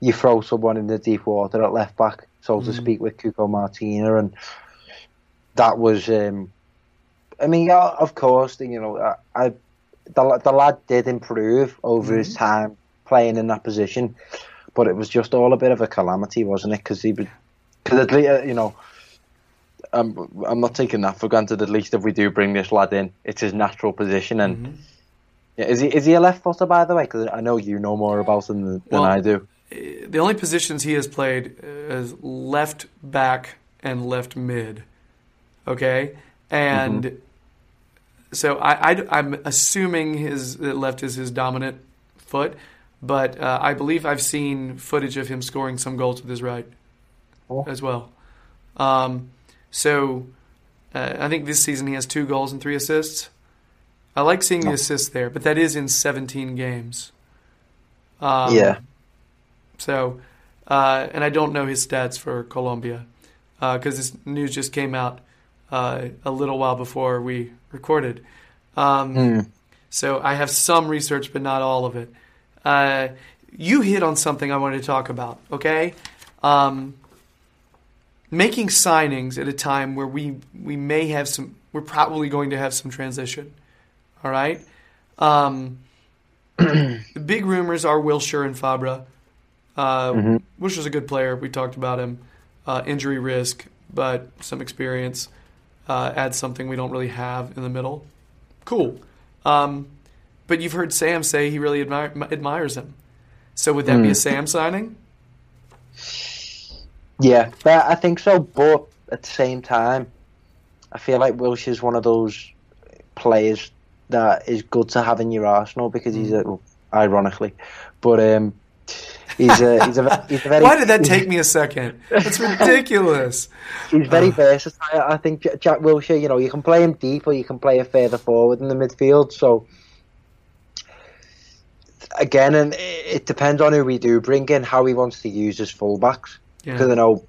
[0.00, 3.48] you throw someone in the deep water at left back, so to speak, with Cuco
[3.50, 4.32] Martina, and
[5.56, 6.52] that was, um
[7.40, 9.52] I mean, yeah, of course, you know, I, I
[10.14, 14.14] the the lad did improve over his time playing in that position,
[14.74, 16.78] but it was just all a bit of a calamity, wasn't it?
[16.78, 17.16] Because he,
[17.86, 18.74] because at least, uh, you know.
[19.92, 21.62] I'm, I'm not taking that for granted.
[21.62, 24.78] At least if we do bring this lad in, it's his natural position, and
[25.56, 27.04] yeah, is he is he a left footer by the way?
[27.04, 29.46] Because I know you know more about him than, than Well, I do.
[29.70, 34.82] the only positions he has played is left back and left mid.
[35.68, 36.18] Okay,
[36.50, 37.22] and
[38.32, 41.80] so I, I am assuming his left is his dominant
[42.18, 42.54] foot,
[43.00, 46.66] but uh, I believe I've seen footage of him scoring some goals with his right
[47.48, 47.64] Oh.
[47.66, 48.10] as well.
[48.76, 49.30] Um,
[49.70, 50.26] so
[50.94, 53.30] uh, I think this season he has two goals and three assists.
[54.14, 57.12] I like seeing the assists there, but that is in 17 games.
[58.20, 58.78] Um, yeah,
[59.78, 60.20] so,
[60.66, 63.04] uh, and I don't know his stats for Colombia
[63.60, 65.20] because this news just came out
[65.70, 68.24] uh, a little while before we recorded.
[68.76, 69.14] Um,
[69.90, 72.10] So I have some research, but not all of it.
[72.64, 73.08] Uh,
[73.56, 75.40] you hit on something I wanted to talk about.
[75.52, 75.94] Okay,
[76.42, 76.94] um,
[78.30, 82.58] making signings at a time where we we may have some, we're probably going to
[82.58, 83.52] have some transition.
[84.24, 84.60] All right.
[85.18, 85.78] Um,
[86.56, 89.04] the big rumors are Wilshere and Fabra.
[89.76, 91.36] Uh, Wilshere's a good player.
[91.36, 92.18] We talked about him.
[92.66, 93.64] Uh, injury risk,
[93.94, 95.28] but some experience
[95.88, 98.04] uh, adds something we don't really have in the middle.
[98.64, 98.98] Cool.
[99.44, 99.86] Um,
[100.48, 102.94] but you've heard Sam say he really admire, admires him.
[103.54, 104.96] So would that be a Sam signing?
[107.20, 108.38] Yeah, but I think so.
[108.40, 110.06] But at the same time,
[110.92, 112.50] I feel like Wilshere's one of those
[113.14, 113.70] players
[114.10, 116.60] that is good to have in your arsenal because he's a, well,
[116.92, 117.54] ironically,
[118.00, 118.52] but um,
[119.36, 122.00] he's a he's a, he's a very Why did that take me a second?
[122.10, 123.48] That's ridiculous.
[123.90, 125.00] He's very versatile.
[125.00, 127.78] I think Jack Wilshere, you know, you can play him deep or you can play
[127.78, 129.32] him further forward in the midfield.
[129.32, 129.66] So
[132.18, 135.28] again, and it it depends on who we do bring in, how he wants to
[135.28, 136.38] use his fullbacks.
[136.66, 136.72] Yeah.
[136.72, 137.24] Because I know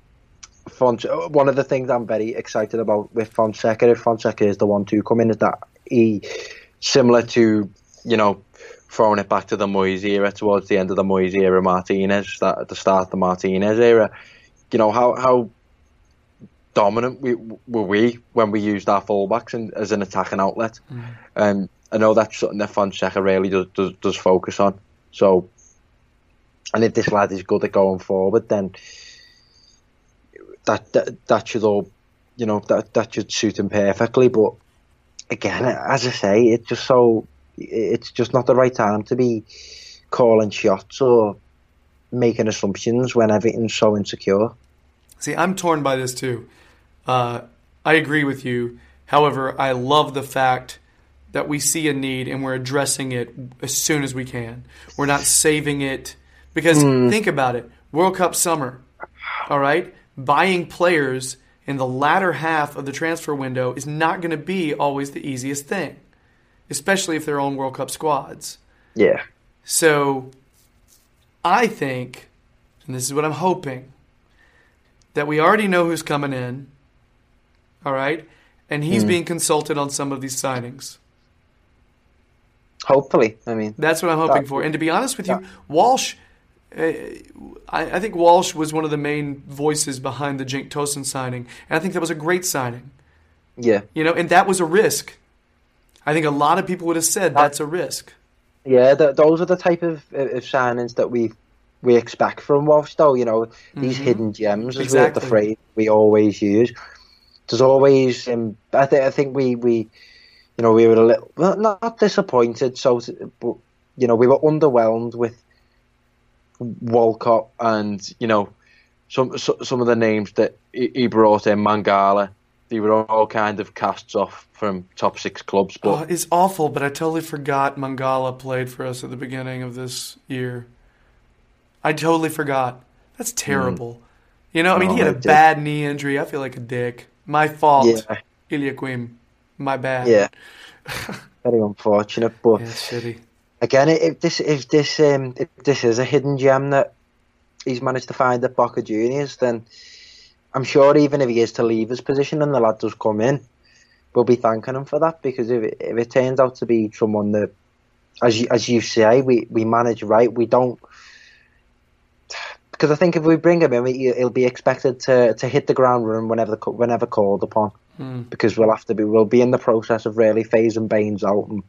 [0.68, 4.66] Fonse- one of the things I'm very excited about with Fonseca, if Fonseca is the
[4.66, 6.24] one to come in, is that he,
[6.80, 7.70] similar to,
[8.04, 8.42] you know,
[8.90, 12.40] throwing it back to the Moyes era, towards the end of the Moyes era, Martinez,
[12.40, 14.10] that at the start of the Martinez era,
[14.72, 15.50] you know, how, how
[16.74, 20.80] dominant we, were we when we used our fullbacks in, as an attacking outlet.
[21.36, 24.80] Um, I know that's something that Fonseca really does, does, does focus on.
[25.12, 25.50] So,
[26.74, 28.74] and if this lad is good at going forward, then
[30.68, 31.90] that that, that should all,
[32.36, 34.28] you know, that that should suit him perfectly.
[34.28, 34.54] But
[35.30, 39.44] again, as I say, it's just so it's just not the right time to be
[40.12, 41.38] calling shots or
[42.12, 44.50] making assumptions when everything's so insecure.
[45.20, 46.48] See, I'm torn by this too.
[47.08, 47.42] Uh,
[47.84, 48.80] I agree with you.
[49.08, 50.80] However, I love the fact
[51.32, 54.66] that we see a need and we're addressing it as soon as we can.
[54.96, 56.16] We're not saving it
[56.54, 57.70] because think about it.
[57.92, 58.82] World Cup summer.
[59.50, 59.94] All right?
[60.18, 61.38] Buying players
[61.68, 65.26] in the latter half of the transfer window is not going to be always the
[65.26, 65.98] easiest thing,
[66.70, 68.58] especially if they're on World Cup squads.
[68.96, 69.24] Yeah.
[69.64, 70.32] So
[71.44, 72.30] I think,
[72.86, 73.92] and this is what I'm hoping,
[75.14, 76.68] that we already know who's coming in.
[77.86, 78.28] All right?
[78.70, 79.08] And he's hmm.
[79.10, 80.98] being consulted on some of these signings.
[82.86, 84.62] Hopefully, I mean, That's what I'm hoping That- for.
[84.62, 86.16] And to be honest with you, Walsh,
[86.76, 87.22] I,
[87.70, 91.48] I think Walsh was one of the main voices behind the Cenk Tosun signing.
[91.70, 92.92] And I think that was a great signing.
[93.58, 95.18] yeah, You know, and that was a risk.
[96.06, 98.14] I think a lot of people would have said that's a risk.
[98.66, 98.96] yeah.
[98.96, 101.32] Th- those are the type of, of signings that we
[101.82, 103.14] we expect from Walsh, though.
[103.14, 106.74] You know, these hidden gems, as we the phrase we always use.
[107.48, 109.88] There's always, um, I think, I think we we,
[110.58, 113.00] you know, we were a little well, not disappointed, so,
[113.40, 113.56] but
[113.98, 115.42] you know, we were underwhelmed with
[116.60, 118.50] Walcott and you know
[119.10, 122.30] some so, some of the names that he he brought in, Mangala.
[122.70, 126.68] They were all kind of casts off from top six clubs, but Oh, it's awful,
[126.68, 130.68] but I totally forgot Mangala played for us at the beginning of this year.
[131.82, 132.84] I totally forgot.
[133.18, 133.38] That's hmm.
[133.38, 134.02] terrible.
[134.52, 136.20] You know, I mean, he Oh, had a bad knee injury.
[136.20, 137.08] I feel like a dick.
[137.26, 137.88] My fault.
[137.88, 138.18] Yeah.
[138.52, 139.16] Eliaquim.
[139.58, 140.08] My bad.
[140.08, 140.28] yeah,
[141.44, 142.34] very unfortunate.
[142.42, 143.20] But Yeah, shitty.
[143.62, 146.94] Again, if this if this um if this is a hidden gem that
[147.66, 149.66] he's managed to find at Boca Juniors, then
[150.54, 153.22] I'm sure even if he is to leave his position and the lad does come
[153.22, 153.42] in,
[154.14, 156.92] we'll be thanking him for that because if it, if it turns out to be
[156.92, 157.52] someone that,
[158.22, 160.80] as you, as you say, we, we manage right, we don't.
[162.72, 165.74] Because I think if we bring him in, he'll be expected to, to hit the
[165.74, 167.72] ground running whenever the, whenever called upon.
[168.24, 171.48] Because we'll have to be we'll be in the process of really phasing Baines out,
[171.50, 171.64] and,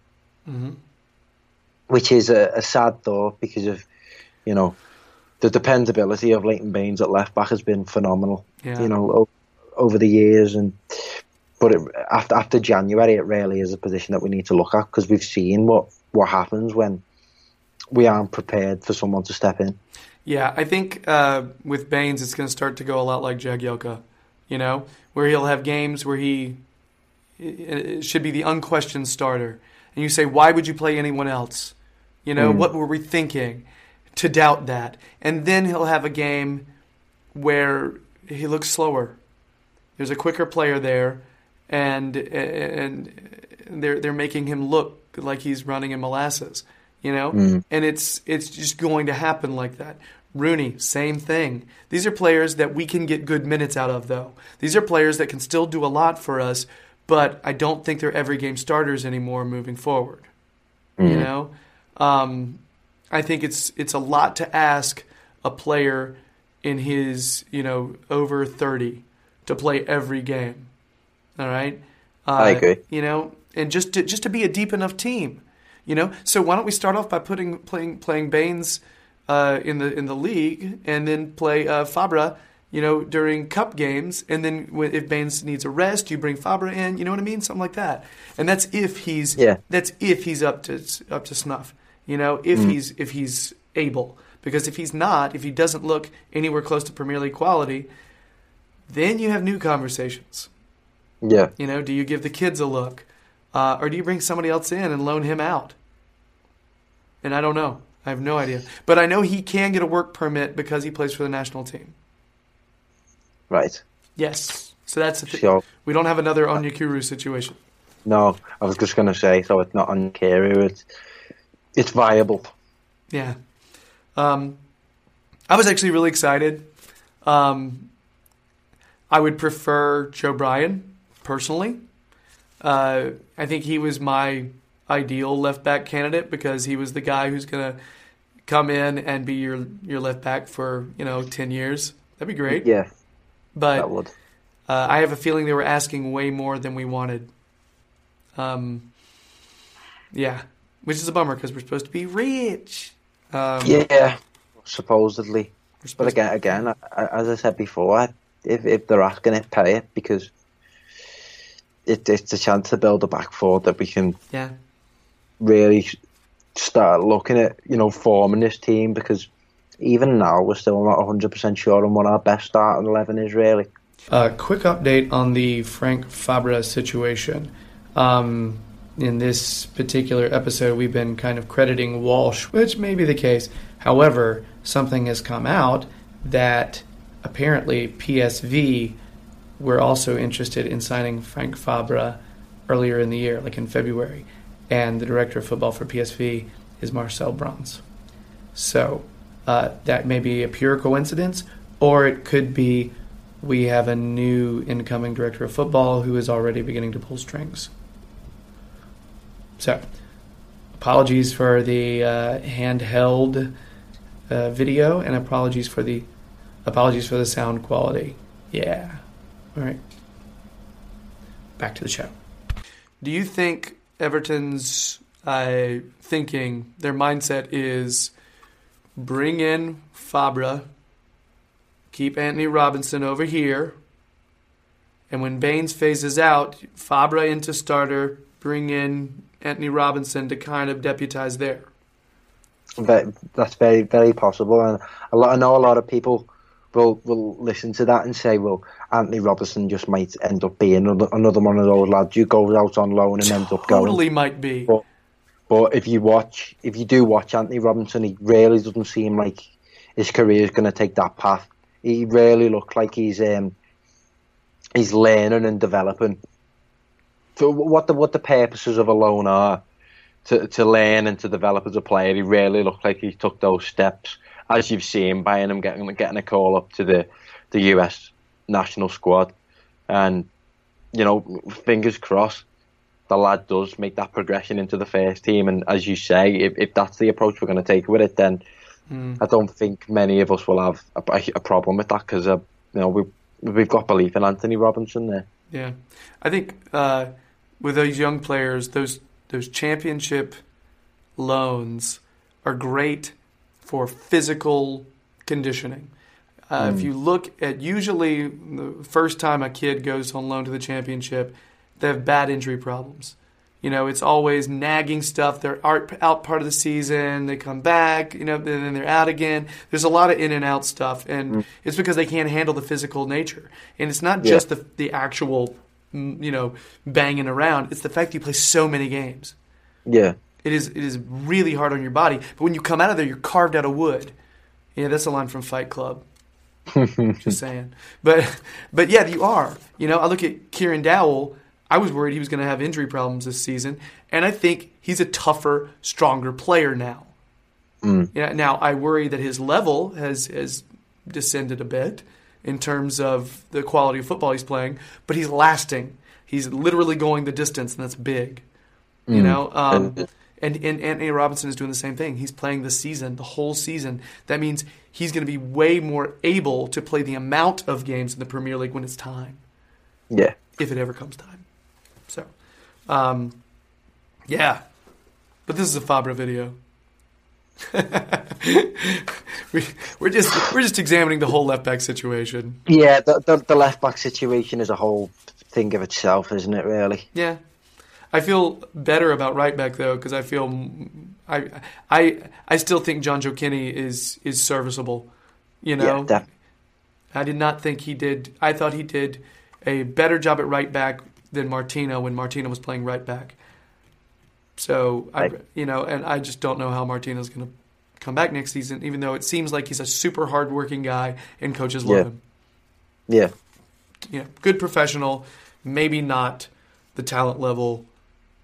[1.88, 3.84] which is a, a sad thought because of
[4.44, 4.76] you know
[5.40, 8.44] the dependability of Leighton Baines at left back has been phenomenal.
[8.64, 8.80] Yeah.
[8.80, 9.28] You know o-
[9.76, 10.72] over the years, and
[11.60, 14.74] but it, after after January, it really is a position that we need to look
[14.74, 17.02] at because we've seen what what happens when
[17.90, 19.78] we aren't prepared for someone to step in.
[20.24, 23.38] Yeah, I think uh, with Baines, it's going to start to go a lot like
[23.38, 24.02] Jagielka,
[24.46, 24.84] you know,
[25.14, 26.56] where he'll have games where he
[27.38, 29.58] should be the unquestioned starter.
[29.94, 31.74] And you say, why would you play anyone else?
[32.28, 32.56] You know, mm.
[32.56, 33.64] what were we thinking
[34.16, 34.98] to doubt that?
[35.22, 36.66] And then he'll have a game
[37.32, 37.94] where
[38.28, 39.16] he looks slower.
[39.96, 41.22] There's a quicker player there,
[41.70, 46.64] and and they're they're making him look like he's running in molasses,
[47.00, 47.32] you know.
[47.32, 47.64] Mm.
[47.70, 49.96] And it's it's just going to happen like that.
[50.34, 51.66] Rooney, same thing.
[51.88, 54.34] These are players that we can get good minutes out of, though.
[54.58, 56.66] These are players that can still do a lot for us,
[57.06, 60.24] but I don't think they're every game starters anymore moving forward.
[60.98, 61.08] Mm.
[61.08, 61.50] You know,
[61.98, 62.58] um,
[63.10, 65.04] I think it's it's a lot to ask
[65.44, 66.16] a player
[66.62, 69.04] in his you know over thirty
[69.46, 70.66] to play every game.
[71.38, 71.80] All right,
[72.26, 72.76] uh, I agree.
[72.90, 75.42] You know, and just to, just to be a deep enough team.
[75.86, 78.80] You know, so why don't we start off by putting playing playing Baines
[79.28, 82.36] uh, in the in the league, and then play uh, Fabra
[82.70, 86.72] you know, during cup games, and then if Baines needs a rest, you bring Fabra
[86.72, 86.98] in.
[86.98, 87.40] You know what I mean?
[87.40, 88.04] Something like that.
[88.36, 89.58] And that's if he's Yeah.
[89.70, 90.80] that's if he's up to
[91.10, 91.74] up to snuff.
[92.08, 94.18] You know, if he's if he's able.
[94.40, 97.88] Because if he's not, if he doesn't look anywhere close to Premier League quality,
[98.88, 100.48] then you have new conversations.
[101.20, 101.50] Yeah.
[101.58, 103.04] You know, do you give the kids a look,
[103.52, 105.74] uh, or do you bring somebody else in and loan him out?
[107.22, 107.82] And I don't know.
[108.06, 108.62] I have no idea.
[108.86, 111.64] But I know he can get a work permit because he plays for the national
[111.64, 111.92] team.
[113.50, 113.82] Right.
[114.16, 114.72] Yes.
[114.86, 115.40] So that's the thing.
[115.40, 117.54] So We don't have another Onyekuru situation.
[118.06, 119.42] no, I was just gonna say.
[119.42, 120.60] So it's not on Kuru.
[120.64, 120.84] It's
[121.78, 122.44] it's viable.
[123.10, 123.34] Yeah.
[124.16, 124.58] Um,
[125.48, 126.66] I was actually really excited.
[127.24, 127.90] Um,
[129.10, 131.76] I would prefer Joe Bryan personally.
[132.60, 134.46] Uh, I think he was my
[134.90, 137.80] ideal left back candidate because he was the guy who's going to
[138.46, 141.92] come in and be your your left back for you know ten years.
[142.18, 142.66] That'd be great.
[142.66, 142.88] Yeah,
[143.54, 143.84] but
[144.68, 147.28] uh, I have a feeling they were asking way more than we wanted.
[148.36, 148.92] Um,
[150.12, 150.42] yeah,
[150.84, 152.92] which is a bummer because we're supposed to be rich.
[153.32, 154.16] Um, Yeah,
[154.64, 155.52] supposedly.
[155.96, 158.08] But again, again, I- I- as I said before,
[158.44, 160.30] if if they're asking it, pay it because
[161.86, 164.50] it, it's a chance to build a back four that we can yeah,
[165.40, 165.88] really
[166.56, 169.28] start looking at, you know, forming this team because
[169.78, 173.66] even now we're still not 100% sure on what our best starting 11 is really.
[174.10, 177.50] A quick update on the Frank Fabra situation.
[177.94, 178.58] Um,
[178.98, 183.48] in this particular episode, we've been kind of crediting Walsh, which may be the case.
[183.78, 185.86] However, something has come out
[186.24, 186.82] that
[187.22, 188.94] apparently PSV
[189.60, 192.18] were also interested in signing Frank Fabra
[192.68, 194.24] earlier in the year, like in February.
[194.70, 196.48] And the director of football for PSV
[196.80, 197.82] is Marcel Brands.
[198.54, 199.04] So
[199.46, 201.44] uh, that may be a pure coincidence,
[201.80, 202.92] or it could be
[203.40, 207.70] we have a new incoming director of football who is already beginning to pull strings.
[209.58, 209.80] So,
[210.74, 213.54] apologies for the uh, handheld
[214.30, 216.04] uh, video, and apologies for the
[216.64, 218.14] apologies for the sound quality.
[218.52, 218.96] Yeah.
[219.56, 219.78] All right.
[221.58, 222.08] Back to the show.
[223.02, 228.12] Do you think Everton's uh, thinking, their mindset is
[228.96, 230.64] bring in Fabra,
[231.92, 233.74] keep Anthony Robinson over here,
[235.10, 240.82] and when Baines phases out, Fabra into starter, bring in Anthony Robinson to kind of
[240.82, 241.64] deputize there?
[242.76, 244.60] Ve- That's very, very possible.
[244.60, 244.78] And
[245.12, 246.28] a lot, I know a lot of people
[246.74, 248.62] will will listen to that and say, well,
[248.92, 252.54] Anthony Robinson just might end up being another, another one of those lads who goes
[252.54, 253.86] out on loan and ends up going.
[253.86, 254.64] Totally might be.
[254.64, 254.84] But,
[255.48, 259.40] but if you watch, if you do watch Anthony Robinson, he really doesn't seem like
[259.96, 261.46] his career is going to take that path.
[261.82, 263.54] He really looks like he's um,
[264.74, 266.18] he's learning and developing.
[267.38, 269.62] So what the what the purposes of a loan are
[270.24, 273.40] to to learn and to develop as a player, he really looked like he took
[273.40, 274.18] those steps,
[274.50, 277.06] as you've seen by him getting getting a call up to the
[277.50, 278.10] the US
[278.48, 279.32] national squad,
[279.88, 280.28] and
[280.92, 281.20] you know,
[281.64, 282.44] fingers crossed
[283.08, 285.48] the lad does make that progression into the first team.
[285.48, 288.16] And as you say, if, if that's the approach we're going to take with it,
[288.16, 288.42] then
[289.20, 292.36] I don't think many of us will have a, a problem with that because uh,
[292.74, 293.04] you know we
[293.40, 295.26] we've got belief in Anthony Robinson there.
[295.52, 295.72] Yeah,
[296.22, 297.06] I think uh,
[297.60, 300.34] with those young players, those those championship
[301.16, 302.00] loans
[302.44, 303.12] are great
[303.60, 304.86] for physical
[305.26, 305.90] conditioning.
[306.50, 310.50] Uh, If you look at usually the first time a kid goes on loan to
[310.50, 311.34] the championship,
[311.80, 313.16] they have bad injury problems.
[313.60, 315.40] You know, it's always nagging stuff.
[315.40, 317.26] They're out out part of the season.
[317.26, 319.48] They come back, you know, and then they're out again.
[319.70, 322.62] There's a lot of in and out stuff, and it's because they can't handle the
[322.62, 323.50] physical nature.
[323.78, 324.30] And it's not Yeah.
[324.30, 325.54] just the the actual, mm,
[325.92, 326.54] you know,
[326.86, 327.72] banging around.
[327.72, 329.34] It's the fact that you play so many games.
[329.86, 330.14] Yeah,
[330.44, 332.18] It is it is really hard on your body.
[332.18, 334.12] But when you come out of there, you're carved out of wood.
[334.76, 336.04] Yeah, that's a line from Fight Club.
[336.74, 337.72] Just saying.
[338.02, 338.40] But
[338.72, 339.56] but yeah, you are.
[339.78, 341.36] You know, I look at Kieran Dowell.
[341.70, 343.78] I was worried he was going to have injury problems this season,
[344.10, 347.06] and I think he's a tougher, stronger player now.
[347.82, 348.10] Mm.
[348.14, 348.32] Yeah.
[348.32, 350.64] Now I worry that his level has has
[351.06, 352.02] descended a bit
[352.44, 355.96] in terms of the quality of football he's playing, but he's lasting.
[356.24, 358.42] He's literally going the distance, and that's big.
[359.06, 360.08] You know, um, And-
[360.40, 362.18] and, and Anthony Robinson is doing the same thing.
[362.18, 364.00] He's playing the season, the whole season.
[364.26, 368.12] That means he's going to be way more able to play the amount of games
[368.12, 369.38] in the Premier League when it's time,
[370.08, 370.34] yeah.
[370.60, 371.44] if it ever comes time.
[372.06, 372.26] So,
[372.88, 373.42] um,
[374.26, 374.60] yeah.
[375.46, 376.54] But this is a Fabra video.
[379.52, 379.64] We,
[380.00, 382.60] we're just we're just examining the whole left back situation.
[382.66, 385.10] Yeah, the, the, the left back situation is a whole
[385.50, 386.64] thing of itself, isn't it?
[386.64, 387.04] Really.
[387.14, 387.36] Yeah,
[388.12, 390.88] I feel better about right back though because I feel
[391.28, 391.50] I
[391.90, 395.10] I I still think Jonjoe Kenny is is serviceable.
[395.62, 396.24] You know, Yeah,
[397.14, 398.34] I did not think he did.
[398.40, 399.22] I thought he did
[399.66, 401.00] a better job at right back
[401.32, 403.34] than Martino when Martino was playing right back.
[404.58, 407.52] So I, you know, and I just don't know how Martina's going to
[408.00, 408.82] come back next season.
[408.84, 412.04] Even though it seems like he's a super hardworking guy and coaches love Yeah.
[412.04, 412.22] him.
[413.08, 413.28] yeah.
[414.10, 415.24] You know, good professional,
[415.64, 416.48] maybe not
[416.96, 417.84] the talent level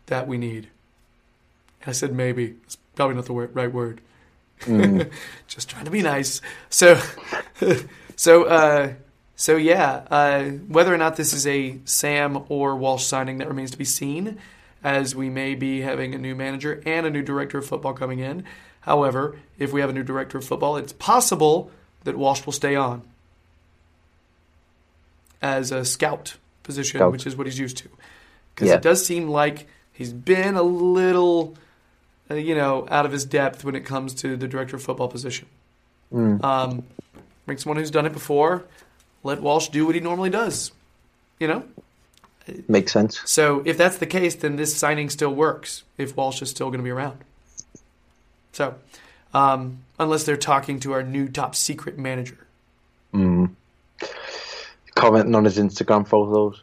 [0.06, 0.68] that we need.
[1.86, 2.54] I said maybe.
[2.64, 4.00] It's probably not the wor- right word.
[5.46, 6.40] Just trying to be nice.
[6.70, 7.00] So,
[8.16, 8.92] so, uh,
[9.36, 10.04] so yeah.
[10.10, 13.84] Uh, whether or not this is a Sam or Walsh signing that remains to be
[13.84, 14.38] seen,
[14.84, 18.18] as we may be having a new manager and a new director of football coming
[18.20, 18.44] in.
[18.82, 21.70] However, if we have a new director of football, it's possible
[22.04, 23.02] that Walsh will stay on
[25.40, 27.12] as a scout position, Scout.
[27.12, 27.88] which is what he's used to.
[28.54, 28.76] Because Yeah.
[28.76, 31.54] it does seem like he's been a little,
[32.30, 35.08] uh, you know, out of his depth when it comes to the director of football
[35.08, 35.46] position.
[36.12, 36.84] Um,
[37.46, 38.64] bring someone who's done it before.
[39.24, 40.70] Let Walsh do what he normally does.
[41.40, 41.64] You know.
[42.68, 43.20] Makes sense.
[43.24, 45.82] So if that's the case, then this signing still works.
[45.96, 47.18] If Walsh is still going to be around.
[48.52, 48.74] So,
[49.32, 52.46] um, unless they're talking to our new top secret manager.
[53.12, 53.50] Mm.
[54.94, 56.62] Commenting on his Instagram photos.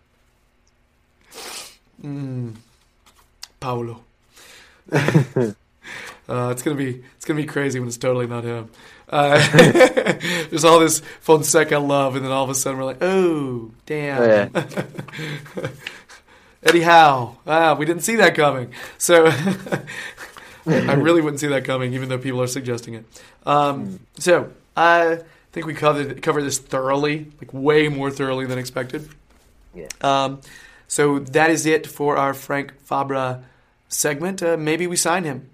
[3.60, 4.04] Paulo.
[4.92, 5.54] uh,
[6.28, 8.70] it's gonna be it's gonna be crazy when it's totally not him.
[9.12, 9.38] Uh,
[10.50, 14.22] there's all this Fonseca love, and then all of a sudden we're like, oh damn,
[14.22, 15.68] Oh, yeah.
[16.64, 17.38] Eddie Howe.
[17.46, 18.72] Ah, we didn't see that coming.
[18.98, 19.26] So
[20.66, 23.06] I really wouldn't see that coming, even though people are suggesting it.
[23.46, 25.20] Um, so I
[25.52, 29.10] think we covered covered this thoroughly, like way more thoroughly than expected.
[29.74, 29.88] Yeah.
[30.02, 30.42] Um,
[30.88, 33.44] so that is it for our Frank Fabra
[33.90, 34.44] segment.
[34.44, 35.50] Uh, maybe we sign him.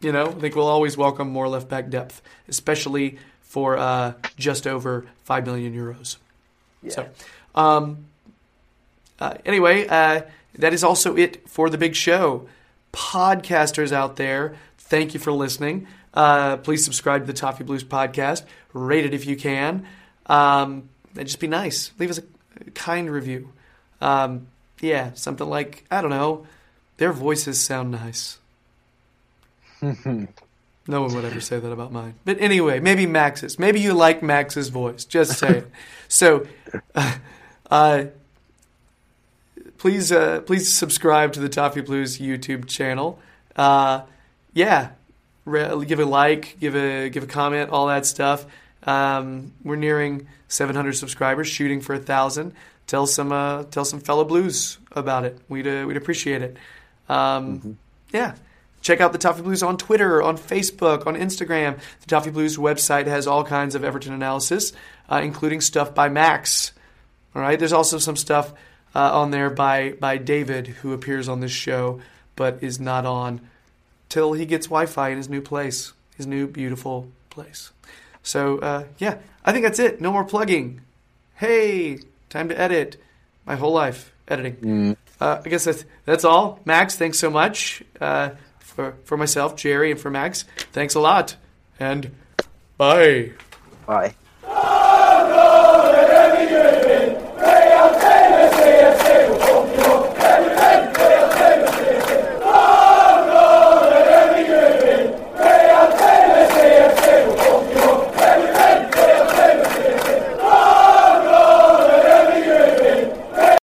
[0.00, 4.66] You know, I think we'll always welcome more left back depth, especially for uh, just
[4.66, 6.16] over five million euros.
[6.88, 7.08] So,
[7.54, 8.06] um,
[9.18, 10.22] uh, anyway, uh,
[10.58, 12.48] that is also it for the big show.
[12.92, 15.86] Podcasters out there, thank you for listening.
[16.14, 18.44] Uh, please subscribe to the Toffee Blues podcast.
[18.72, 19.86] Rate it if you can.
[20.26, 21.92] Um, and just be nice.
[21.98, 22.22] Leave us a,
[22.66, 23.52] a kind review.
[24.00, 24.48] Um,
[24.80, 26.46] yeah, something like I don't know.
[26.96, 28.38] Their voices sound nice.
[29.82, 32.14] no one would ever say that about mine.
[32.24, 33.58] But anyway, maybe Max's.
[33.58, 35.04] Maybe you like Max's voice.
[35.04, 35.70] Just say it.
[36.08, 36.46] So,
[36.94, 37.16] uh,
[37.68, 38.04] uh,
[39.76, 43.18] please, uh, please subscribe to the Toffee Blues YouTube channel.
[43.56, 44.02] Uh,
[44.54, 44.90] yeah,
[45.44, 48.46] Re- give a like, give a give a comment, all that stuff.
[48.84, 52.52] Um, we're nearing 700 subscribers, shooting for a thousand.
[52.86, 55.38] Tell some uh, tell some fellow blues about it.
[55.48, 56.56] We'd uh, we'd appreciate it.
[57.08, 57.78] Um,
[58.12, 58.36] Yeah.
[58.86, 61.76] Check out the Toffee Blues on Twitter, on Facebook, on Instagram.
[62.02, 64.72] The Toffee Blues website has all kinds of Everton analysis,
[65.10, 66.70] uh, including stuff by Max.
[67.34, 67.58] All right.
[67.58, 68.52] There's also some stuff
[68.94, 72.00] uh, on there by by David, who appears on this show,
[72.36, 73.40] but is not on
[74.08, 77.72] till he gets Wi-Fi in his new place, his new beautiful place.
[78.22, 80.00] So uh, yeah, I think that's it.
[80.00, 80.80] No more plugging.
[81.34, 81.98] Hey,
[82.30, 82.98] time to edit.
[83.46, 84.96] My whole life editing.
[85.20, 86.60] Uh, I guess that's that's all.
[86.64, 88.30] Max, thanks so much uh,
[88.76, 91.36] for, for myself, Jerry, and for Max, thanks a lot.
[91.80, 92.12] And
[92.76, 93.32] bye.
[93.86, 94.14] Bye.